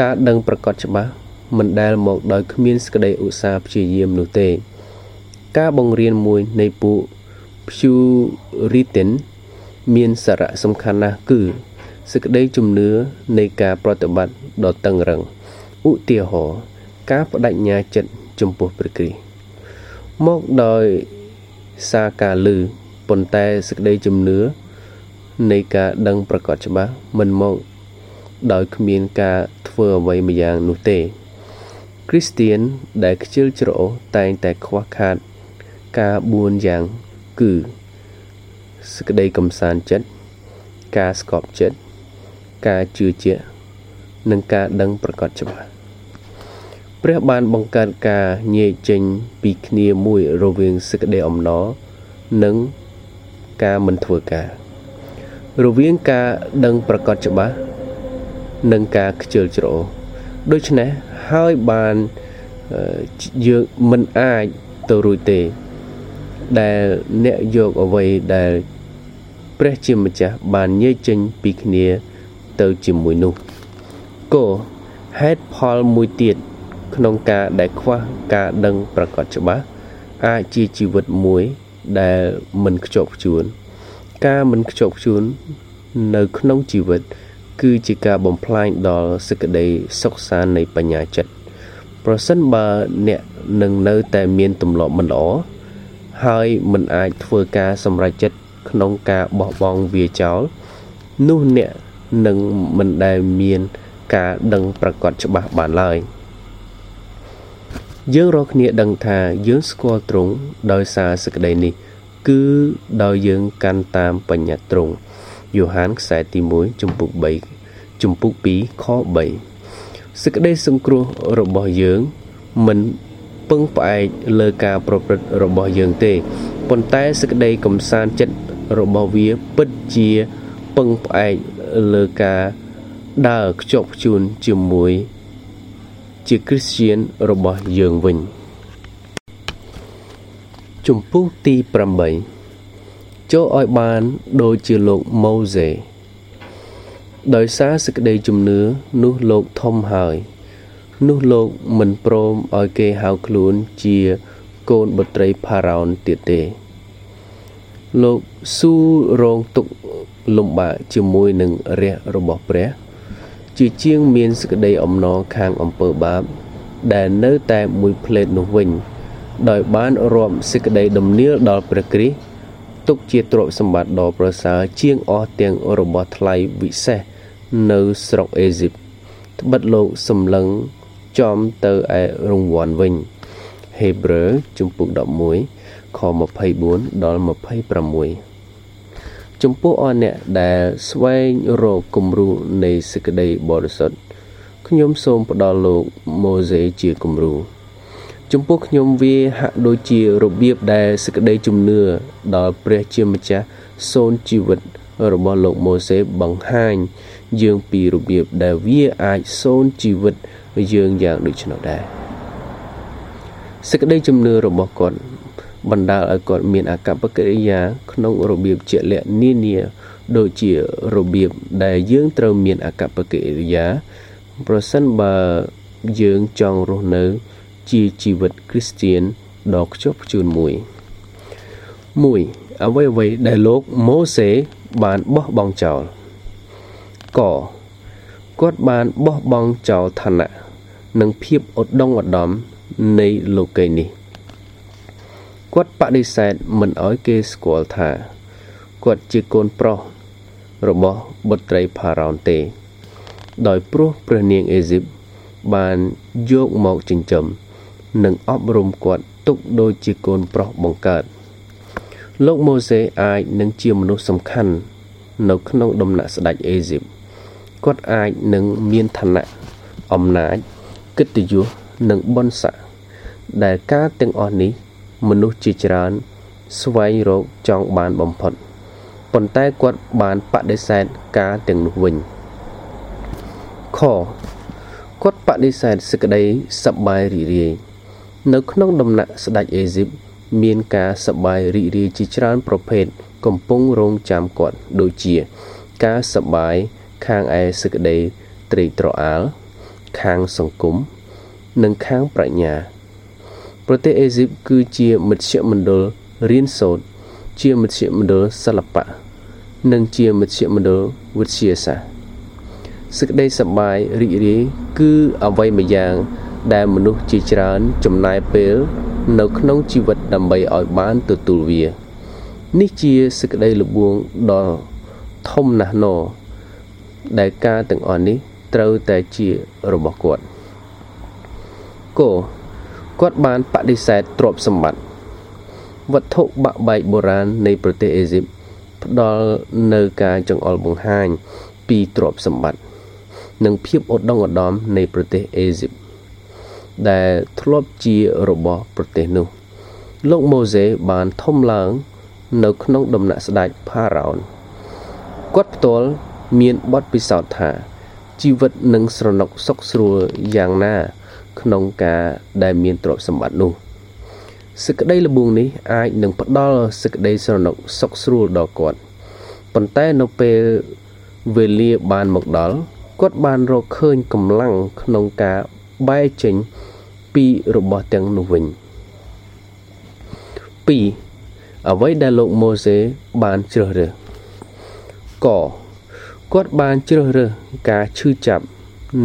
[0.01, 1.11] ការដឹងប្រកបច្បាស់
[1.57, 4.49] មិនដែលមកដោយគ្មានសក្តីឧស្សាហ៍ព្យាយាមនោះទេ
[5.59, 7.01] ការបង្រៀនមួយនៃពួក
[7.69, 9.11] Puritan
[9.95, 11.41] មានសារៈសំខាន់ណាស់គឺ
[12.13, 12.91] សេចក្តីជំនឿ
[13.39, 15.21] នៃការប្រតិបត្តិដ៏តឹងរឹង
[15.89, 16.59] ឧទាហរណ៍
[17.11, 19.19] ការបដិញ្ញាចិត្តចំពោះព្រះគ្រីស្ទ
[20.27, 20.85] មកដោយ
[21.91, 22.57] សារការលឺ
[23.09, 24.39] ប៉ុន្តែសេចក្តីជំនឿ
[25.51, 27.57] នៃការដឹងប្រកបច្បាស់មិនមក
[28.53, 30.99] ដោយគ្មានការធ្វើអ្វីម្យ៉ាងនោះទេ
[32.09, 32.59] គ្រីស្ទៀន
[33.05, 35.17] ដែលខ្ជិលច្រអូសតែងតែខ្វះខាត
[35.99, 36.83] ការបួនយ៉ាង
[37.41, 37.53] គឺ
[38.91, 40.07] សេចក្តីកំសាន្តចិត្ត
[40.99, 41.77] ការស្កប់ចិត្ត
[42.69, 43.43] ការជឿជាក់
[44.31, 45.67] និងការដឹងប្រកបច្បាស់
[47.03, 49.03] ព្រះបានបង្កើតការញែកចេញ
[49.43, 51.65] ពីគ្នាមួយរវាងសេចក្តីអំណរ
[52.45, 52.57] និង
[53.65, 54.49] ការមិនធ្វើការ
[55.65, 56.29] រវាងការ
[56.65, 57.55] ដឹងប្រកាសច្បាស់
[58.73, 59.85] និងការខ្ជិលច្រអូស
[60.53, 60.89] ដូច្នេះ
[61.31, 61.95] ហើយបាន
[63.47, 64.45] យើងមិនអាច
[64.91, 65.41] ទៅរួចទេ
[66.61, 66.83] ដែល
[67.25, 68.53] អ្នកយកអ្វីដែល
[69.59, 71.87] ព្រះជាម្ចាស់បានញែកចេញពីគ្នា
[72.61, 73.35] ទៅជាមួយនោះ
[74.35, 74.45] គោ
[75.21, 76.37] ហេតុផលមួយទៀត
[76.95, 77.99] ក្នុងការដែលខ្វះ
[78.35, 79.63] ការដឹងប្រកបច្បាស់
[80.27, 81.43] អាចជាជីវិតមួយ
[82.01, 82.21] ដែល
[82.65, 83.43] មិនខ្ជាប់ខ្ជួន
[84.27, 85.23] ការមិនខ្ជាប់ខ្ជួន
[86.17, 87.01] នៅក្នុងជីវិត
[87.63, 89.67] គឺជាការបំផ្លាញដល់សេចក្តី
[90.01, 91.31] សុខសាន្តនៃបញ្ញាចិត្ត
[92.05, 92.67] ប្រសិនបើ
[93.09, 93.21] អ្នក
[93.63, 95.25] នឹងនៅតែមានទម្លាប់មិនល្អ
[96.25, 98.39] ហើយមិនអាចធ្វើការសម្រេចចិត្ត
[98.71, 100.41] ក្នុងការបោះបង់វាចោល
[101.29, 101.73] នោះអ្នក
[102.27, 102.39] នឹង
[102.79, 103.61] មិនដែលមាន
[104.15, 105.97] ការដឹងប្រកបច្បាស់បានឡើយ
[108.15, 110.33] យើងរាល់គ្នាដឹងថាយើងស្គាល់ទ្រង់
[110.73, 111.73] ដោយសារសេចក្តីនេះ
[112.29, 112.41] គឺ
[113.03, 114.93] ដោយយើងកាន់តាមបញ្ញត្តិទ្រង់
[115.57, 117.11] យូហានខ្សែទី1ចំពុក
[117.57, 118.85] 3ចំពុក2ខ
[119.51, 121.03] 3សេចក្តីសង្គ្រោះ
[121.39, 122.01] របស់យើង
[122.67, 122.79] មិន
[123.53, 124.07] ពឹងផ្អែក
[124.41, 126.13] លើការប្រព្រឹត្តរបស់យើងទេ
[126.69, 128.37] ប៉ុន្តែសេចក្តីកំសាន្តចិត្ត
[128.79, 130.11] របស់វាពិតជា
[130.77, 131.35] ពឹងផ្អែក
[131.95, 132.43] លើការ
[133.29, 134.93] ដើរខ្ជាប់ខ្ជួនជាមួយ
[136.29, 136.99] ជាគ្រីស្ទៀន
[137.31, 138.19] របស់យើងវិញ
[140.87, 141.55] ជំពូកទី
[142.43, 144.03] 8ចូលឲ្យបាន
[144.43, 145.69] ដូចជាលោកម៉ូសេ
[147.35, 148.61] ដោយសារសេចក្តីជំនឿ
[149.03, 150.17] នោះលោកធំហើយ
[151.09, 153.99] នោះលោកមិនព្រមឲ្យគេហៅខ្លួនជា
[154.71, 156.41] កូនបុត្រីផារ៉ោនទៀតទេ
[158.03, 158.19] លោក
[158.59, 158.75] ស៊ូ
[159.23, 159.67] រងទុក
[160.37, 162.69] លំបាកជាមួយនឹងរះរបស់ព្រះ
[163.59, 166.23] ជាជាងមានសក្តីអំណរខាងអំពើបាប
[166.93, 168.69] ដែលនៅតែមួយផ្លេតនោះវិញ
[169.51, 177.01] ដោយបានរាប់សេចក្តីដំណៀលដល់ព្រះគ្រីស្ទទុកជាទ្រព្យសម្បត្តិដ៏ប្រសើរជាងអស់ទាំងរបស់ថ្លៃវិសេស
[177.71, 178.73] នៅស្រុកអេស៊ីប
[179.41, 180.47] ត្បិតលោកសម្លឹង
[181.19, 182.95] ចំទៅឯរង្វាន់វិញ
[183.79, 184.89] ហេព្រើរជំពូក
[185.43, 186.01] 11ខ
[186.53, 187.21] 24ដល់
[188.31, 188.33] 26
[189.43, 191.31] ចំពោះអស់អ្នកដែលស្វែង
[191.63, 192.29] រកគំរូ
[192.65, 193.97] នៃសេចក្តីបរិសុទ្ធ
[194.67, 195.83] ខ្ញុំសូមផ្ដល់លោក
[196.23, 197.35] ម៉ូសេជាគំរូ
[198.33, 201.81] ចំពោះខ្ញុំវាហាក់ដូចជារបៀបដែលសេចក្តីជំនឿ
[202.37, 203.47] ដល់ព្រះជាម្ចាស់
[203.91, 204.61] សូនជីវិត
[205.13, 206.75] របស់លោកម៉ូសេបង្ហាញ
[207.43, 210.15] យើងពីរបៀបដែលវាអាចសូនជីវិត
[210.73, 211.83] យើងយ៉ាងដូចនោះដែរ
[213.69, 214.99] សេចក្តីជំនឿរបស់គាត់
[215.71, 217.61] បណ្ដាលឲ្យគាត់មានអាកប្បកិរិយា
[217.93, 219.59] ក្នុងរបៀបជាក់លាក់នានា
[220.17, 220.53] ដូចជា
[220.95, 221.31] របៀប
[221.65, 223.67] ដែលយើងត្រូវមានអាកប្បកិរិយា
[224.47, 225.15] ប្រសិនបើ
[226.01, 227.05] យើងចង់រស់នៅ
[227.71, 229.03] ជាជីវិតគ្រីស្ទៀន
[229.55, 230.65] ដ៏ខ្ជាប់ខ្ជួនមួយ1
[232.65, 234.31] អ្វីអ្វីដែលលោកម៉ូសេ
[234.83, 235.81] បានបោះបង់ចោល
[237.19, 237.21] ក
[238.45, 240.29] គាត់បានបោះបង់ចោលឋានៈ
[241.01, 242.31] និងភាពឧត្តមឧត្តម
[243.01, 243.89] នៃលោកីនេះ
[245.55, 247.91] គាត់បដិសេធមិនអោយគេស្គាល់ថា
[248.85, 249.79] គាត់ជាកូនប្រុស
[250.69, 252.39] របស់បុត្រីផារ៉ោនទេ
[253.47, 254.83] ដោយព្រោះព្រះនាងអេស៊ីប
[255.55, 255.77] បាន
[256.31, 257.25] យកមកចិញ្ចឹម
[258.05, 261.03] និងអប់រំគាត់ទុកដូចជាកូនប្រុសបង្កើត
[262.27, 264.53] លោកម៉ូសេអាចនឹងជាមនុស្សសំខាន់
[265.29, 266.83] នៅក្នុងដំណាក់ស្ដេចអេស៊ីប
[267.65, 269.25] គាត់អាចនឹងមានឋានៈ
[269.93, 270.37] អំណាច
[270.99, 271.47] កិត្តិយស
[271.91, 272.63] និងបុណ្យស័ក្តិ
[273.45, 274.51] ដែលការទាំងអស់នេះ
[275.09, 275.93] មនុស្សជាច្រើន
[276.61, 278.33] ស្វែងរកចង់បានបំផុត
[279.13, 280.85] ប៉ុន្តែគាត់បានបដិសេធ
[281.19, 281.95] ការទាំងនោះវិញ
[283.79, 283.81] ខ
[285.03, 286.23] គាត់បដិសេធសេចក្តី
[286.65, 287.53] សប្បាយរីករាយ
[288.33, 289.89] នៅក្នុងដំណាក់ស្ដេចអេស៊ីប
[290.43, 292.85] មានការសប្បាយរីករាយជាច្រើនប្រភេទ
[293.27, 295.17] កំពុងរងចាំគាត់ដូចជា
[295.85, 296.57] ការសប្បាយ
[297.07, 297.97] ខាងឯសេចក្តី
[298.53, 299.23] ត្រេកត្រអាល
[300.01, 300.77] ខាងសង្គម
[301.63, 302.55] និងខាងប្រាជ្ញា
[303.67, 305.83] ប្រទេសអេស៊ីបគឺជាមជ្ឈមណ្ឌល
[306.31, 306.83] រៀនសូត្រ
[307.41, 308.85] ជាមជ្ឈមណ្ឌលសិល្បៈ
[309.73, 310.81] និងជាមជ្ឈមណ្ឌល
[311.19, 311.93] វិទ្យាសាស្ត្រ
[312.99, 314.43] សេចក្តីសប្បាយរីករាយ
[314.79, 314.91] គឺ
[315.25, 315.95] អ្វីម្យ៉ាង
[316.53, 318.57] ដែលមនុស្សជាច្រើនចំណាយពេល
[319.19, 321.65] នៅក្នុងជីវិតដើម្បីឲ្យបានទទួលវា
[322.61, 323.93] នេះជាសេចក្តីល្បួង
[324.31, 324.47] ដ៏
[325.31, 325.87] ធំណាស់ណ
[327.19, 328.17] ដែលការទាំងអស់នេះ
[328.55, 329.29] ត្រូវតែជា
[329.73, 330.23] របស់គាត់
[331.99, 332.11] គោ
[333.01, 334.81] គាត់បានបដិសេធទ្រព្យសម្បត្តិ
[335.93, 338.25] វត្ថុបាក់បែកបុរាណនៃប្រទេសអេស៊ីប
[338.83, 339.27] ផ្ដល់
[339.75, 341.09] នៅការចង្អុលបង្ហាញ
[341.69, 342.61] ពីទ្រព្យសម្បត្តិ
[343.45, 345.73] និងភាពឧត្តមឧត្តមនៃប្រទេសអេស៊ីប
[346.91, 347.97] ដែលធ្លាប់ជា
[348.29, 349.27] របស់ប្រទេសនោះ
[350.11, 351.71] លោកម៉ូសេបានធំឡើង
[352.45, 354.17] នៅក្នុងដំណាក់ស្ដេចផារ៉ោន
[355.35, 355.89] គាត់ផ្ទាល់
[356.41, 357.51] មានបទពិសោធន៍ថា
[358.21, 359.97] ជីវិតនឹងស្រណុកសុខស្រួល
[360.37, 360.75] យ៉ាងណា
[361.41, 362.03] ក្នុងការ
[362.43, 363.53] ដែលមានទ្រព្យសម្បត្តិនោះ
[364.65, 368.79] សេចក្តីល្បួងនេះអាចនឹងផ្ដល់សេចក្តីស្រណុកសុខស្រួលដល់គាត់
[369.55, 370.41] ប៉ុន្តែនៅពេល
[371.37, 372.57] វេលាបានមកដល់
[373.01, 375.39] គាត់បានរកឃើញកម្លាំងក្នុងការ
[375.89, 376.35] បែកចេញ
[377.15, 377.25] ពី
[377.57, 378.45] របស់ទាំងនោះវិញ
[380.67, 382.77] 2អ្វីដែលលោកម៉ូសេ
[383.23, 383.91] បានជ្រើសរើស
[385.27, 385.29] ក
[386.37, 387.31] គាត់បានជ្រើសរើស
[387.71, 388.45] ការឈឺចាប់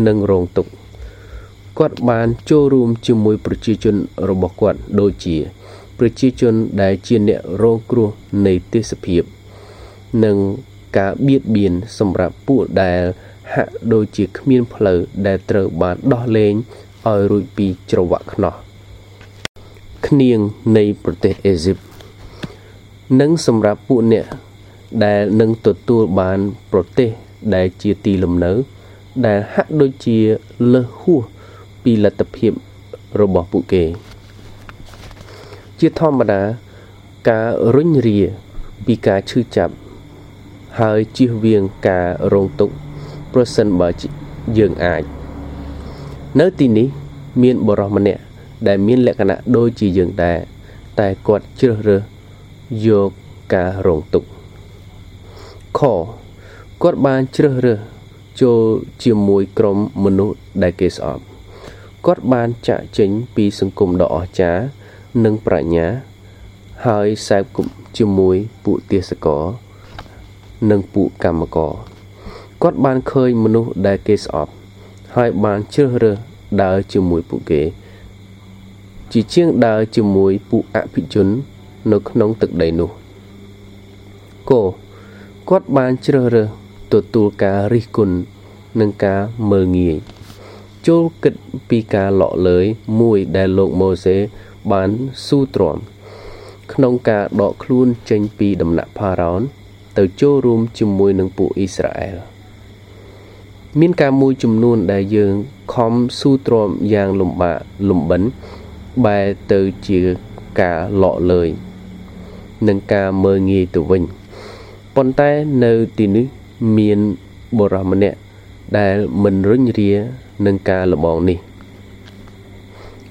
[0.07, 0.71] និងរងទុក្ខ
[1.79, 3.95] គាត់បានចូលរួមជាមួយប្រជាជន
[4.29, 5.37] របស់គាត់ដូចជា
[5.99, 8.09] ប្រជាជនដែលជាអ្នករងគ្រោះ
[8.45, 9.23] នៃទេសភាព
[10.23, 10.37] និង
[10.97, 13.01] ការបៀតបៀនសម្រាប់ពួកដែល
[13.53, 16.53] ហាក់ដូចជាគ្មានផ្លូវដែលត្រូវបានដោះលែង
[17.09, 18.53] ឲ្យរួចពីច្រវាក់ខ្នោះ
[20.07, 20.39] គ្នៀង
[20.77, 21.77] នៃប្រទេសអេស៊ីប
[23.19, 24.25] និងសម្រាប់ពួកអ្នក
[25.05, 26.39] ដែលនឹងទទួលបាន
[26.71, 27.09] ប្រទេស
[27.55, 28.51] ដែលជាទីលំនៅ
[29.25, 30.17] ដែលហាក់ដូចជា
[30.73, 31.23] លើសហួស
[31.83, 32.51] ពីលទ្ធភាព
[33.21, 33.83] របស់ពួកគេ
[35.79, 36.41] ជាធម្មតា
[37.29, 38.19] ការរុញរា
[38.85, 39.73] ពីការឈឺចាប់
[40.79, 42.73] ហើយជៀសវាងការរងទុក្ខ
[43.33, 43.89] ប្រសិនបើ
[44.57, 45.03] យើងអាច
[46.39, 46.87] នៅទីនេះ
[47.41, 48.21] មានបរិសម្នាក់
[48.67, 50.39] ដែលមានលក្ខណៈដូចជាយើងដែរ
[50.99, 52.01] តែគាត់ជ្រើសរើស
[52.87, 53.09] យក
[53.53, 54.36] ការរងទុក្ខ
[55.79, 55.81] ខ
[56.83, 57.79] គាត់បានជ្រើសរើស
[58.41, 58.61] ចូល
[59.03, 61.23] ជាមួយក្រុមមនុស្សដែលគេស្អប់
[62.05, 64.63] គាត់បានចាក់ចេញពីសង្គមដ៏អស្ចារ្យ
[65.23, 65.87] និងប្រាជ្ញា
[66.85, 68.35] ហើយសែបគប់ជាមួយ
[68.65, 69.43] ពួកទេសករ
[70.71, 71.73] និងពួកកម្មករ
[72.63, 74.51] គាត់បានឃើញមនុស្សដែលគេស្អប់
[75.15, 76.17] ហើយបានជ្រើសរើស
[76.63, 77.61] ដើរជាមួយពួកគេ
[79.11, 81.27] ជាជាងដើរជាមួយពួកអភិជន
[81.91, 82.89] នៅក្នុងទឹកដីនោះ
[84.49, 84.61] គោ
[85.51, 86.49] គាត់បានជ្រើសរើស
[86.93, 88.17] ទទួលការរិះគន់
[88.79, 89.97] និងការមើលងាយ
[90.87, 91.33] ចូលគិត
[91.69, 92.65] ពីការលក់លើយ
[92.99, 94.17] មួយដែលលោកម៉ូសេ
[94.71, 94.89] បាន
[95.27, 95.77] ស៊ូទ្រាំ
[96.73, 99.41] ក្នុងការដកខ្លួនចេញពីដំណាក់ផារ៉ោន
[99.97, 102.17] ទៅចូលរួមជាមួយនឹងពួកអ៊ីស្រាអែល
[103.79, 105.33] មានការមួយចំនួនដែលយើង
[105.73, 108.21] ខំស៊ូទ្រាំយ៉ាងលំបាកលំបិន
[109.05, 109.99] បែរទៅជា
[110.61, 111.49] ការលក់លើយ
[112.67, 114.03] និងការមើងងាយទៅវិញ
[114.99, 115.31] ប៉ុន្តែ
[115.63, 116.25] នៅទីនេះ
[116.77, 116.99] មាន
[117.57, 118.17] បុរសម្នាក់
[118.77, 119.91] ដែលមិនរុញរា
[120.45, 121.37] នឹងការលបងនេះ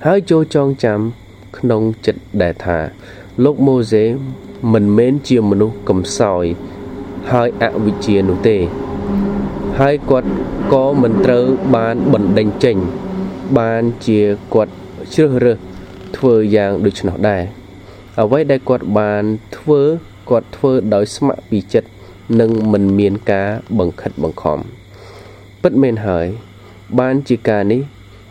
[0.05, 0.99] ហើយចូលចងចាំ
[1.59, 2.79] ក្នុងចិត្តដែលថា
[3.44, 4.05] លោកម៉ូសេ
[4.72, 6.44] មិនមែនជាមនុស្សកំសោយ
[7.33, 8.57] ហើយអវិជ្ជានោះទេ
[9.81, 10.29] ហើយគាត់
[10.72, 11.44] ក៏មិនត្រូវ
[11.77, 12.77] បានបណ្ដេញចេញ
[13.59, 14.20] បានជា
[14.55, 14.72] គាត់
[15.14, 15.59] ជ្រើសរើស
[16.16, 17.42] ធ្វើយ៉ាងដូច្នោះដែរ
[18.20, 19.22] អ្វីដែលគាត់បាន
[19.57, 19.83] ធ្វើ
[20.29, 21.89] គាត់ធ្វើដោយស្ម័គ្រពីចិត្ត
[22.41, 24.59] និងមិនមានការបង្ខិតបង្ខំ
[25.62, 26.27] ពិតមែនហើយ
[26.99, 27.83] បានជាការនេះ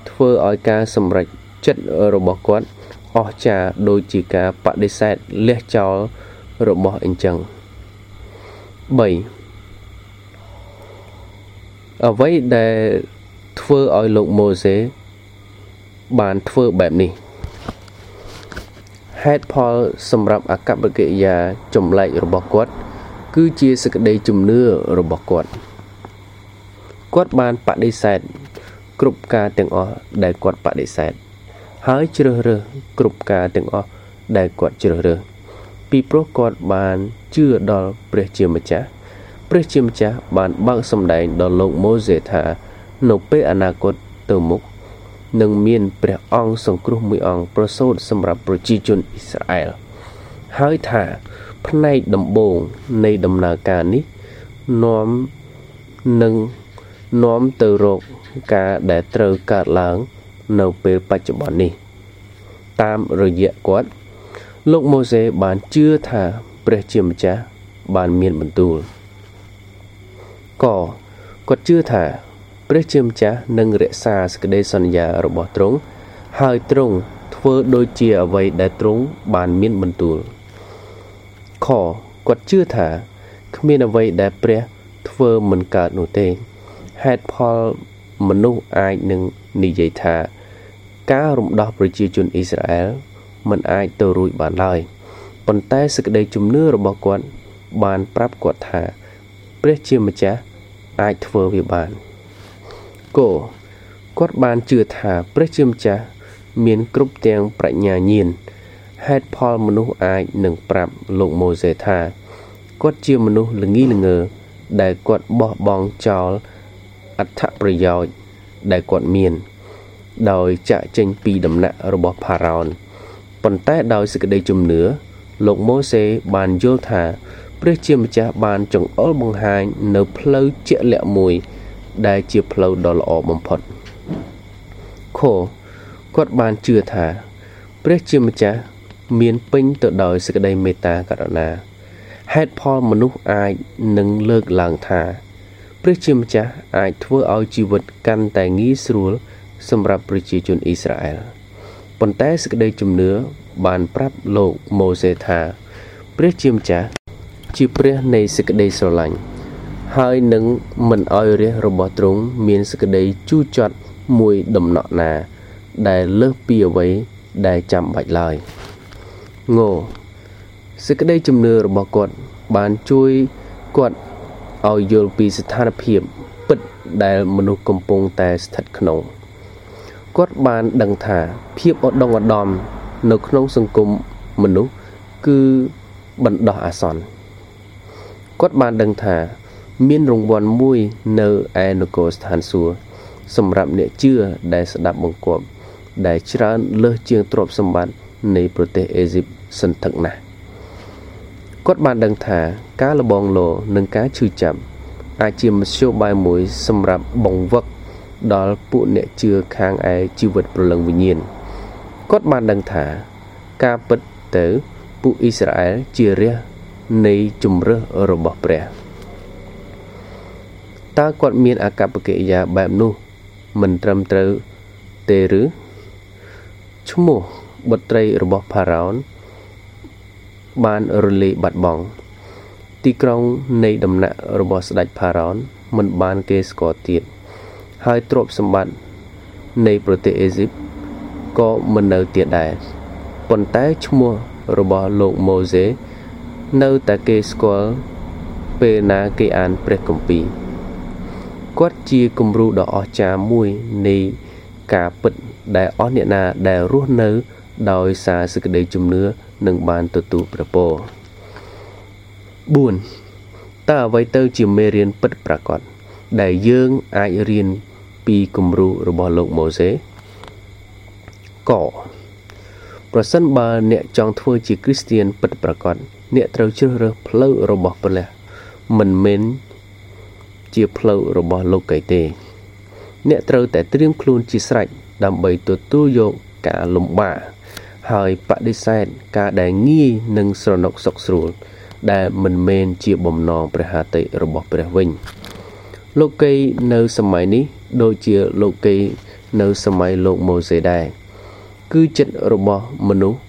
[0.09, 1.25] ធ្វើឲ្យការសម្រេច
[1.65, 1.81] ចិត្ត
[2.13, 2.67] របស់គាត់
[3.15, 5.15] អស្ចារ្យដូចជាការបដិសេធ
[5.47, 5.95] លះចោល
[6.67, 7.49] របស់អញ្ចឹង3
[12.07, 12.75] អ្វីដែល
[13.59, 14.75] ធ្វើឲ្យលោកម៉ូសេ
[16.19, 17.11] បានធ្វើបែបនេះ
[19.29, 19.75] ហេតុផល
[20.11, 21.35] សម្រាប់អកប្បកិរិយា
[21.75, 22.71] ចម្លែករបស់គាត់
[23.35, 24.61] គឺជាសេចក្តីជំនឿ
[24.99, 25.49] របស់គាត់
[27.15, 28.19] គាត់បានបដិសេធ
[28.99, 31.11] គ្រប់ការទាំងអស់ដែលគាត់បដិសេធ
[31.87, 32.61] ហើយជ្រើសរើស
[32.99, 33.87] គ្រប់ការទាំងអស់
[34.37, 35.19] ដែលគាត់ជ្រើសរើស
[35.89, 36.97] ពីព្រោះគាត់បាន
[37.35, 38.87] ជឿដល់ព្រះជាម្ចាស់
[39.49, 42.43] ព្រះជាម្ចាស់បានបើកសម្ដែងដល់លោកម៉ូសេថា
[43.09, 43.93] នៅពេលអនាគត
[44.31, 44.61] ទៅមុខ
[45.41, 49.69] នឹងមានព្រះអង្គសង្គ្រោះមួយអង្គប្រសូតសម្រាប់ប្រជាជនអ៊ីស្រាអែល
[50.59, 51.03] ហើយថា
[51.67, 52.57] ផ្នែកដំបូង
[53.05, 54.03] នៃដំណើរការនេះ
[54.83, 55.07] នាំ
[56.23, 56.33] នឹង
[57.23, 57.99] នាំទៅរក
[58.53, 59.97] ការដែលត្រូវកើតឡើង
[60.59, 61.71] នៅពេលបច្ចុប្បន្ននេះ
[62.81, 63.87] តាមរយៈគាត់
[64.71, 66.23] លោកម៉ូសេបានជឿថា
[66.65, 67.41] ព្រះជាម្ចាស់
[67.95, 68.77] បានមានបន្ទូល
[70.63, 70.65] ក
[71.47, 72.03] គាត់ជឿថា
[72.69, 75.77] ព្រះជាម្ចាស់នឹងរក្សាសេចក្តីសន្យារបស់ទ្រង់
[76.39, 76.95] ហើយទ្រង់
[77.35, 79.01] ធ្វើដូចជាអ្វីដែលទ្រង់
[79.33, 80.17] បានមានបន្ទូល
[81.65, 81.67] ខ
[82.27, 82.87] គាត់ជឿថា
[83.55, 84.61] គ្មានអ្វីដែលព្រះ
[85.09, 86.27] ធ្វើមិនកើតនោះទេ
[87.03, 87.57] ហេតុផល
[88.27, 89.21] មនុស្សអាចនឹង
[89.63, 90.15] និយាយថា
[91.11, 92.87] ការរំដោះប្រជាជនអ៊ីស្រាអែល
[93.49, 94.79] មិនអាចទៅរួចបានឡើយ
[95.47, 97.23] ប៉ុន្តែសេចក្តីជំនឿរបស់គាត់
[97.83, 98.81] បានប្រាប់គាត់ថា
[99.61, 100.39] ព្រះជាម្ចាស់
[101.01, 101.91] អាចធ្វើវាបាន
[103.17, 103.29] គោ
[104.19, 106.03] គាត់បានជឿថាព្រះជាម្ចាស់
[106.65, 108.27] មានគ្រប់ទាំងប្រាជ្ញាញាណ
[109.05, 111.99] ហេតុផលមនុស្សអាចនឹងប្រាប់លោកម៉ូសេថា
[112.81, 114.17] គាត់ជាមនុស្សល្ងីល្ងើ
[114.81, 116.31] ដែលគាត់បោះបង់ចោល
[117.19, 118.11] អត្ថប្រយោជន៍
[118.71, 119.33] ដែលគាត់មាន
[120.31, 122.65] ដោយចាក់ចេញពីដំណាក់របស់ផារ៉ោន
[123.43, 124.81] ប៉ុន្តែដោយសេចក្តីជំនឿ
[125.45, 126.03] លោកម៉ូសេ
[126.35, 127.03] បានយល់ថា
[127.61, 129.63] ព្រះជាម្ចាស់បានចង្អុលបង្ហាញ
[129.95, 131.33] នៅផ្លូវជាក់លាក់មួយ
[132.07, 133.59] ដែលជាផ្លូវដ៏ល្អបំផុត
[135.19, 135.21] ខ
[136.15, 137.05] គាត់បានជឿថា
[137.83, 138.59] ព្រះជាម្ចាស់
[139.19, 141.49] មានពេញទៅដោយសេចក្តីមេត្តាករុណា
[142.33, 143.53] ហេតុផលមនុស្សអាច
[143.97, 145.01] នឹងលើកឡើងថា
[145.81, 149.11] ព្រះជាម្ចាស់អាចធ្វើឲ្យជីវិតកាន់តែងាយស្រួល
[149.69, 151.17] សម្រាប់ប្រជាជនអ៊ីស្រាអែល
[151.99, 153.11] ប៉ុន្តែសេចក្តីជំនឿ
[153.65, 155.39] បានប្រាប់លោកម៉ូសេថា
[156.17, 156.87] ព្រះជាម្ចាស់
[157.55, 159.17] ជាព្រះនៃសេចក្តីស្រឡាញ់
[159.93, 160.43] ហើយនឹង
[160.89, 163.75] មិនឲ្យរាជរបស់ទ្រង់មានសេចក្តីជូរចត់
[164.19, 165.11] មួយដំណក់ណា
[165.87, 166.87] ដែលលើសពីអ្វី
[167.47, 168.35] ដែលចាំបាច់ឡើយ
[169.57, 169.59] ង
[170.85, 172.13] សេចក្តីជំនឿរបស់គាត់
[172.55, 173.11] បានជួយ
[173.77, 173.97] គាត់
[174.69, 175.99] ឲ្យយល់ពីស្ថានភាព
[176.47, 176.59] ពិត
[177.03, 178.99] ដែលមនុស្សកំពុងតែស្ថិតក្នុង
[180.17, 181.19] គាត់បានដឹងថា
[181.57, 182.47] ភាពឧត្តមឧត្តម
[183.11, 183.89] នៅក្នុងសង្គម
[184.43, 184.71] មនុស្ស
[185.27, 185.39] គឺ
[186.25, 187.01] បណ្ដោះអាសន្ន
[188.41, 189.17] គាត់បានដឹងថា
[189.87, 190.79] មានរង្វាន់មួយ
[191.19, 191.27] នៅ
[191.65, 192.75] ឯនគរស្ថានសួគ៌
[193.35, 194.13] សម្រាប់អ្នកជឿ
[194.53, 195.43] ដែលស្ដាប់បង្គាប់
[196.07, 197.93] ដែលច្រើនលើសជាងទ្រព្យសម្បត្តិ
[198.35, 199.25] នៃប្រទេសអេស៊ីប
[199.59, 200.19] សន្ធឹកណាស់
[201.65, 202.39] គាត់បានដឹងថា
[202.81, 204.59] ការលបងលោនិងការឈឺចាប់
[205.21, 207.65] អាចជាមធ្យោបាយមួយសម្រាប់បង្វឹក
[208.33, 211.19] ដល់ពួកអ្នកជឿខាងឯជីវិតប្រលឹងវិញ្ញាណ
[212.11, 212.85] គាត់បានដឹងថា
[213.63, 213.99] ការពិត
[214.35, 214.45] ទៅ
[215.01, 216.37] ពួកអ៊ីស្រាអែលជារាជ
[217.05, 218.84] នៃជំរើសរបស់ព្រះ
[220.97, 222.91] តើគាត់មានអាកប្បកិរិយាបែបនោះ
[223.61, 224.29] មិនត្រឹមត្រូវ
[225.09, 225.43] ទេឬ
[226.89, 227.19] ឈ្មោះ
[227.69, 228.93] បុត្រីរបស់ផារ៉ោន
[230.65, 231.83] បានរលាយបាត់បង់
[232.83, 233.21] ទីក្រុង
[233.63, 235.35] នៃដំណាក់របស់ស្ដេចផារ៉ោន
[235.77, 237.01] មិនបានគេស្គាល់ទៀត
[237.85, 238.73] ហើយទ្រព្យសម្បត្តិ
[239.67, 240.49] នៃប្រទេសអេស៊ីប
[241.39, 242.51] ក៏មិននៅទៀតដែរ
[243.29, 244.13] ប៉ុន្តែឈ្មោះ
[244.59, 245.65] របស់លោកម៉ូសេ
[246.61, 247.69] នៅតែគេស្គាល់
[248.59, 250.44] ពេលណាគេអានព្រះគម្ពីរ
[251.59, 253.47] គាត់ជាគំរូដ៏អស្ចារ្យមួយ
[253.87, 253.97] នៃ
[254.73, 255.13] ការពិត
[255.57, 257.09] ដែលអស់អ្នកណាដែលរស់នៅ
[257.71, 259.03] ដោយសារសេចក្តីជំនឿ
[259.47, 260.71] នឹងបានទទួលព្រះពរ
[262.85, 265.59] 4តើអ្វីទៅជាមេរៀនពិតប្រាកដ
[266.21, 267.47] ដែលយើងអាចរៀន
[268.07, 269.69] ពីគំរូរបស់លោកម៉ូសេ
[271.49, 271.51] ក
[272.93, 275.75] ប្រសិនបើអ្នកចង់ធ្វើជាគ្រីស្ទៀនពិតប្រាកដ
[276.15, 278.07] អ្នកត្រូវជ្រើសរើសផ្លូវរបស់ព្រះ
[278.77, 279.21] មិនមែន
[280.55, 282.01] ជាផ្លូវរបស់លោកីទេ
[283.09, 284.67] អ្នកត្រូវតែត្រៀមខ្លួនជាស្រេច
[285.03, 286.13] ដើម្បីទទួលយក
[286.47, 287.17] ការលំបាក
[287.91, 288.85] ហើយបដិសេធ
[289.17, 291.29] ការដែលងាយនឹងស្រណុកសុខស្រួល
[291.91, 294.89] ដែលមិនមែនជាបំណងព្រះハតិរបស់ព្រះវិញ
[295.99, 296.33] លោកី
[296.73, 297.43] នៅសម័យនេះ
[297.81, 298.75] ដូចជាលោកី
[299.41, 300.85] នៅសម័យលោកម៉ូសេដែរ
[301.73, 303.19] គឺចិត្តរបស់មនុស្ស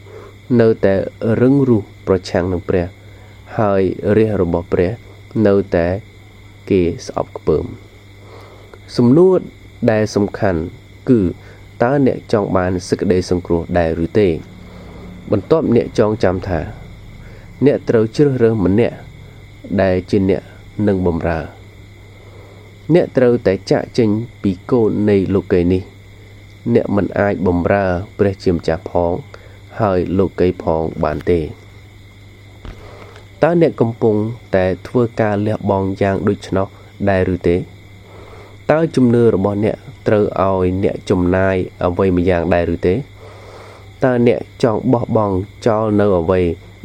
[0.60, 0.94] នៅតែ
[1.40, 2.86] រឹងរូសប្រឆាំងនឹងព្រះ
[3.58, 3.82] ហើយ
[4.16, 4.90] រាជរបស់ព្រះ
[5.46, 5.86] នៅតែ
[6.70, 7.66] គេស្អប់ខ្ពើម
[8.96, 9.40] សំណួរ
[9.90, 10.60] ដែលសំខាន់
[11.10, 11.20] គឺ
[11.82, 14.28] តើអ្នកចង់បានសេចក្តីសង្គ្រោះដែរឬទេ
[15.30, 16.60] បន្ទាប់អ្នកចងចាំថា
[17.66, 18.96] អ្នកត្រូវជ្រើសរើសម្នាក់
[19.82, 20.42] ដែលជាអ្នក
[20.86, 21.40] នឹងបំរើ
[22.94, 24.08] អ្នកត្រូវតែចាក់ចេញ
[24.42, 25.82] ពីកូននៃលោកីនេះ
[26.74, 27.86] អ្នកមិនអាចបំរើ
[28.18, 29.12] ព្រះជាម្ចាស់ផង
[29.80, 31.40] ហើយលោកីផងបានទេ
[33.42, 34.14] តើអ្នកកំពុង
[34.54, 36.66] តែធ្វើការលះបង់យ៉ាងដូច្នោះ
[37.10, 37.56] ដែរឬទេ
[38.70, 42.94] តើជំនឿរបស់អ្នកត្រូវឲ្យអ្នកចំណាយអ្វីម្យ៉ាងដែរឬទេ
[44.04, 45.34] តើអ្នកចង់បោះបង់
[45.66, 46.40] ចោលនៅអ្វី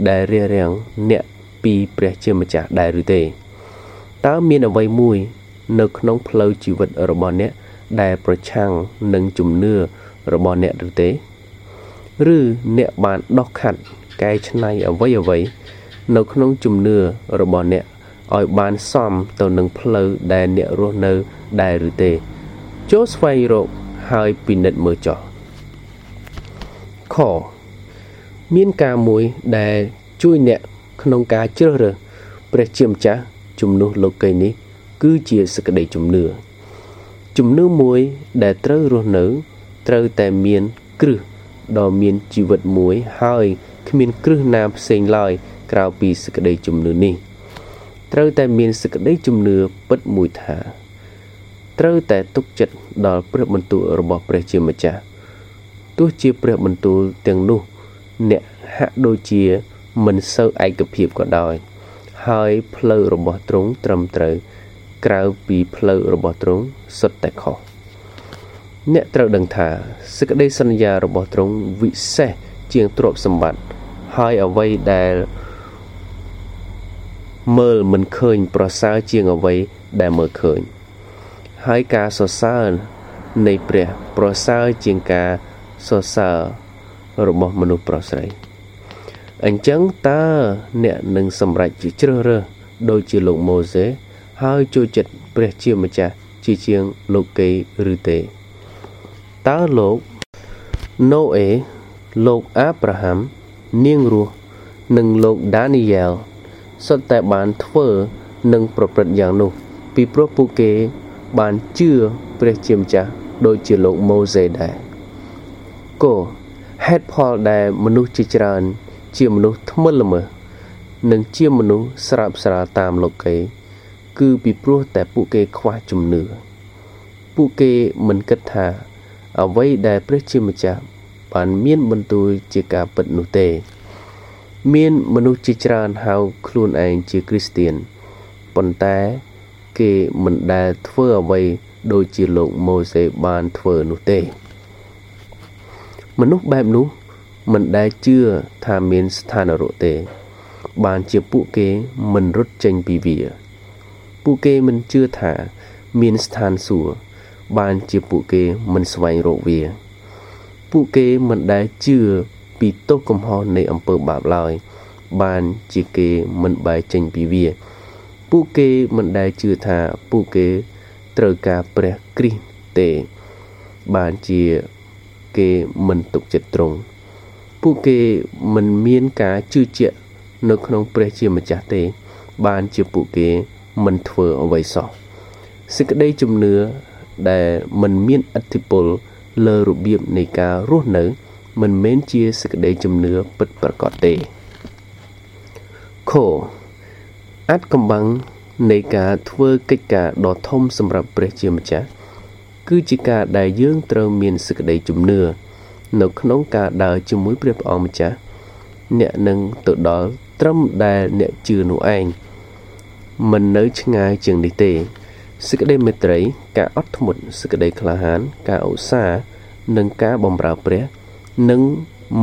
[0.09, 0.71] ដែលរារាំង
[1.09, 1.23] អ្នក
[1.63, 3.21] ពីព្រះជាម្ចាស់ដែរឬទេ
[4.25, 5.17] តើមានអ្វីមួយ
[5.79, 7.51] នៅក្នុងផ្លូវជីវិតរបស់អ្នក
[8.01, 8.71] ដែលប្រឆាំង
[9.13, 9.73] នឹងជំនឿ
[10.33, 11.09] របស់អ្នកឬទេ
[12.35, 12.39] ឬ
[12.77, 13.79] អ្នកបានដោះខាត់
[14.21, 15.37] កែច្នៃអ្វីអ្វី
[16.15, 16.97] នៅក្នុងជំនឿ
[17.41, 17.85] របស់អ្នក
[18.35, 21.13] ឲ្យបានសមទៅនឹងផ្លូវដែលអ្នករស់នៅ
[21.61, 22.11] ដែរឬទេ
[22.91, 23.67] ចូលស្វែងរក
[24.11, 25.19] ហើយពិនិត្យមើលចោះ
[27.15, 27.17] ខ
[28.55, 29.23] មានការមួយ
[29.57, 29.77] ដែល
[30.21, 30.61] ជួយអ្នក
[31.01, 31.95] ក្នុងការជ្រើសរើស
[32.51, 33.21] ព្រះជាម្ចាស់
[33.59, 34.51] ជំនួសលោកីនេះ
[35.01, 36.23] គឺជាសក្តីជំនឿ
[37.37, 37.99] ជំនឿមួយ
[38.43, 39.25] ដែលត្រូវរស់នៅ
[39.87, 40.63] ត្រូវតែមាន
[41.01, 41.19] គ្រឹះ
[41.77, 43.45] ដ៏មានជីវិតមួយហើយ
[43.89, 45.31] គ្មានគ្រឹះណាផ្សេងឡើយ
[45.71, 47.15] ក្រៅពីសេចក្តីជំនឿនេះ
[48.13, 49.55] ត្រូវតែមានសេចក្តីជំនឿ
[49.89, 50.57] ពិតមួយថា
[51.79, 52.73] ត្រូវតែទុកចិត្ត
[53.05, 54.99] ដល់ព្រះបន្ទូលរបស់ព្រះជាម្ចាស់
[55.97, 57.61] ទោះជាព្រះបន្ទូលទាំងនោះ
[58.31, 58.43] អ្នក
[58.77, 59.43] ហាក់ដូចជា
[60.05, 61.53] មិនសូវឯកភាពក៏ដោយ
[62.27, 64.35] ហើយផ្លូវរបស់ទ្រង់ត្រឹមត្រូវ
[65.05, 66.63] ក្រៅពីផ្លូវរបស់ទ្រង់
[66.99, 67.57] សុទ្ធតែខុស
[68.93, 69.67] អ្នកត្រូវដឹងថា
[70.17, 72.31] សេចក្តីសន្យារបស់ទ្រង់វិសេស
[72.73, 73.61] ជាងទ្រព្យសម្បត្តិ
[74.17, 75.13] ហើយអ្វីដែល
[77.57, 79.55] មើលមិនឃើញប្រសើរជាងអ្វី
[79.99, 80.61] ដែលមើលឃើញ
[81.67, 82.69] ហើយការសរសើរ
[83.47, 83.87] នៃព្រះ
[84.17, 85.29] ប្រសើរជាងការ
[85.87, 86.37] សរសើរ
[87.27, 88.25] របស់មនុស្សប្រុសស្រី
[89.45, 90.23] អញ្ចឹងតើ
[90.83, 92.43] អ្នកនឹងសម្រេចជាជ្រើសរើស
[92.89, 93.85] ដូចជាលោកម៉ូសេ
[94.41, 96.13] ហើយចូលចិត្តព្រះជាម្ចាស់
[96.45, 96.83] ជាជាង
[97.13, 97.49] លោកកេ
[97.93, 98.19] ឬទេ
[99.47, 99.97] តើលោក
[101.11, 101.49] ណូអេ
[102.25, 103.17] លោកអាប់រ៉ាហាំ
[103.85, 104.33] នាងរស់
[104.97, 106.11] និងលោកដានីយ៉ែល
[106.87, 107.87] សុទ្ធតែបានធ្វើ
[108.53, 109.51] និងប្រព្រឹត្តយ៉ាងនោះ
[109.95, 110.71] ពីព្រោះពួកគេ
[111.39, 111.91] បានជឿ
[112.39, 113.09] ព្រះជាម្ចាស់
[113.45, 114.75] ដូចជាលោកម៉ូសេដែរ
[116.03, 116.13] គោ
[116.85, 118.61] ហេតុផលដែលមនុស្សជាច្រើន
[119.17, 120.25] ជាមនុស្សថ្មិលល្មើស
[121.11, 123.35] និងជាមនុស្សស្រើបស្រាលតាមលោកី
[124.19, 126.23] គឺពីព្រោះតែពួកគេខ្វះជំនឿ
[127.35, 127.71] ពួកគេ
[128.07, 128.67] មិនគិតថា
[129.41, 130.81] អ្វីដែលព្រះជាម្ចាស់
[131.33, 133.47] បានមានបន្ទូលជាការពិតនោះទេ
[134.73, 136.15] មានមនុស្សជាច្រើនហៅ
[136.47, 137.73] ខ្លួនឯងជាគ្រីស្ទៀន
[138.55, 138.97] ប៉ុន្តែ
[139.79, 139.91] គេ
[140.23, 141.41] មិនដែលធ្វើអ្វី
[141.93, 144.19] ដូចជាលោកម៉ូសេបានធ្វើនោះទេ
[146.19, 146.85] មនុស្សបែបនោះ
[147.53, 148.17] មិនដែលជឿ
[148.65, 149.93] ថាមានស្ថានរកទេ
[150.85, 151.67] បានជាពួកគេ
[152.13, 153.19] មិនរត់ចេញពីវា
[154.23, 155.33] ពួកគេមិនជឿថា
[156.01, 156.93] មានស្ថានសួគ៌
[157.57, 158.43] បានជាពួកគេ
[158.73, 159.61] មិនស្វែងរកវា
[160.71, 161.99] ពួកគេមិនដែលជឿ
[162.61, 164.51] ពីទោសកំហុសនៃអំពើបាបឡើយ
[165.21, 165.41] បាន
[165.73, 166.09] ជាគេ
[166.41, 167.45] មិនបែកចេញពីវា
[168.31, 169.77] ពួកគេមិនដែលជឿថា
[170.11, 170.47] ពួកគេ
[171.17, 172.41] ត្រូវការព្រះគ្រីស្ទ
[172.79, 172.89] ទេ
[173.95, 174.41] បានជា
[175.37, 175.49] គេ
[175.87, 176.77] មិនទុកចិត្តត្រង់
[177.61, 177.99] ពួកគេ
[178.55, 179.95] មិនមានការជឿជាក់
[180.49, 181.81] នៅក្នុងព្រះជាម្ចាស់ទេ
[182.45, 183.29] បានជាពួកគេ
[183.85, 184.87] មិនធ្វើអ្វីសោះ
[185.75, 186.55] សេចក្តីជំនឿ
[187.29, 187.47] ដែល
[187.81, 188.85] មិនមានអធិពល
[189.45, 191.03] លើរបៀបនៃការរស់នៅ
[191.59, 194.13] មិនមែនជាសេចក្តីជំនឿពិតប្រាកដទេ
[196.11, 196.13] ខ
[197.49, 198.05] អាចកំបាំង
[198.71, 201.87] នៃការធ្វើកិច្ចការដ៏ធំសម្រាប់ព្រះជាម្ចាស់
[202.69, 205.21] គឺជាការដែលយើងត្រូវមានសេចក្តីជំនឿ
[206.01, 208.15] នៅក្នុងការដើរជាមួយព្រះព្រះអង្គម្ចាស់
[208.99, 210.07] អ្នកនឹងទៅដល់
[210.41, 212.05] ត្រឹមដែលអ្នកជឿនោះឯង
[213.31, 214.71] មិននៅឆ្ងាយជាងនេះទេ
[215.47, 216.19] សេចក្តីមេត្រី
[216.57, 219.19] ការអត់ធ្មត់សេចក្តីក្លាហាន ការឧស្សាហ៍
[219.77, 220.83] និងការបម្រើព្រះ
[221.49, 221.61] នឹង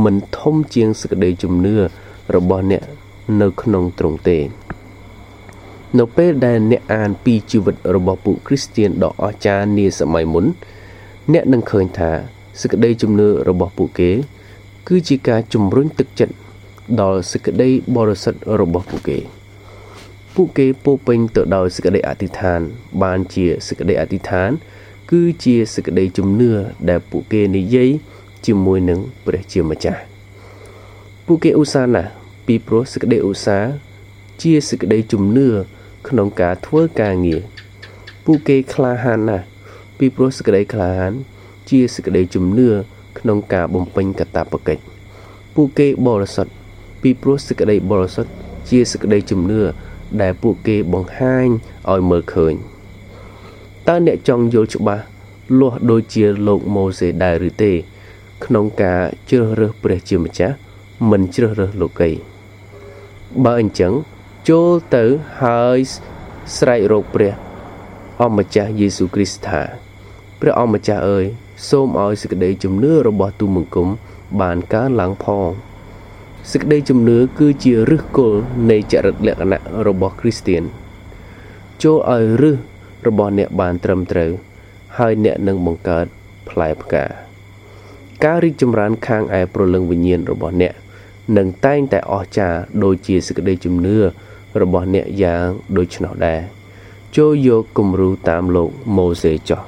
[0.03, 1.75] មិនធំជាងសេចក្តីជំនឿ
[2.35, 2.83] របស់អ្នក
[3.41, 4.39] នៅក្នុងទ្រង់ទេ
[5.97, 10.45] នៅពេលដែលអ្នកអានពីជីវិតរបស់ពួកគ្រីស្ទៀនដ៏អស្ចារ្យនាសម័យមុន
[11.33, 12.11] អ្នកនឹងឃើញថា
[12.61, 14.11] សេចក្តីជំនឿរបស់ពួកគេ
[14.87, 16.35] គឺជាការជំរុញទឹកចិត្ត
[17.01, 19.17] ដល់សេចក្តីបរិសុទ្ធរបស់ពួកគេ
[20.35, 22.59] ពួកគេពោពេញទៅដោយសេចក្តីអធិដ្ឋាន
[23.03, 24.49] បានជាសេចក្តីអធិដ្ឋាន
[25.11, 26.51] គឺជាសេចក្តីជំនឿ
[26.89, 27.89] ដែលពួកគេនិយាយ
[28.45, 30.01] ជាមួយនឹងព្រះជាម្ចាស់
[31.25, 32.09] ពួកគេឧស្សាហ៍ណាស់
[32.47, 33.71] ពីព្រោះសេចក្តីឧស្សាហ៍
[34.41, 35.47] ជាសេចក្តីជំនឿ
[36.07, 37.41] ក្នុងការធ្វើការងារ
[38.25, 39.45] ពួកគេក្លាហានណាស់
[39.97, 41.13] ពីព្រោះសេចក្តីក្លាហាន
[41.69, 42.69] ជាសេចក្តីជំនឿ
[43.19, 44.83] ក្នុងការបំពេញកាតព្វកិច្ច
[45.55, 46.51] ពួកគេបរិសុទ្ធ
[47.01, 48.31] ពីព្រោះសេចក្តីបរិសុទ្ធ
[48.69, 49.61] ជាសេចក្តីជំនឿ
[50.21, 51.47] ដែលពួកគេបង្ហាញ
[51.91, 52.53] ឲ្យមើលឃើញ
[53.87, 55.03] តើអ្នកចង់យល់ច្បាស់
[55.59, 57.71] លាស់ដូចជាលោកម៉ូសេដែរឬទេ
[58.45, 60.55] ក្នុងការជ្រើសរើសព្រះជាម្ចាស់
[61.09, 62.11] មិនជ្រើសរើសលោកី
[63.43, 63.93] បើអញ្ចឹង
[64.49, 65.03] ចូលទៅ
[65.41, 65.77] ហើយ
[66.57, 67.33] ស្រែករកព្រះ
[68.23, 69.61] អម្ចាស់យេស៊ូវគ្រីស្ទថា
[70.41, 71.25] ព្រះអម្ចាស់អើយ
[71.69, 73.89] សូមឲ្យសេចក្តីជំនឿរបស់ទូលបង្គំ
[74.41, 75.47] បានកើនឡើងផង
[76.51, 80.63] សេចក្តីជំនឿគឺជាឫសគល់នៃចរិតលក្ខណៈរបស់គ្រីស្ទៀន
[81.83, 82.55] ចូលឲ្យឫស
[83.07, 84.31] របស់អ្នកបានត្រឹមត្រូវ
[84.97, 86.05] ហើយអ្នកនឹងបង្កើត
[86.49, 87.28] ផ្លែផ្កា
[88.23, 90.73] ការរីកចម្រើនខាងឯប្រលឹងវិញ្ញាណរបស់អ្នក
[91.37, 93.97] នឹងតែងតែអស្ចារ្យដូចជាសេចក្តីជំនឿ
[94.61, 95.45] របស់អ្នកយ៉ាង
[95.77, 96.41] ដូច្នោះដែរ
[97.17, 99.61] ចូលយកគំរូតាមលោកម៉ូសេចោះ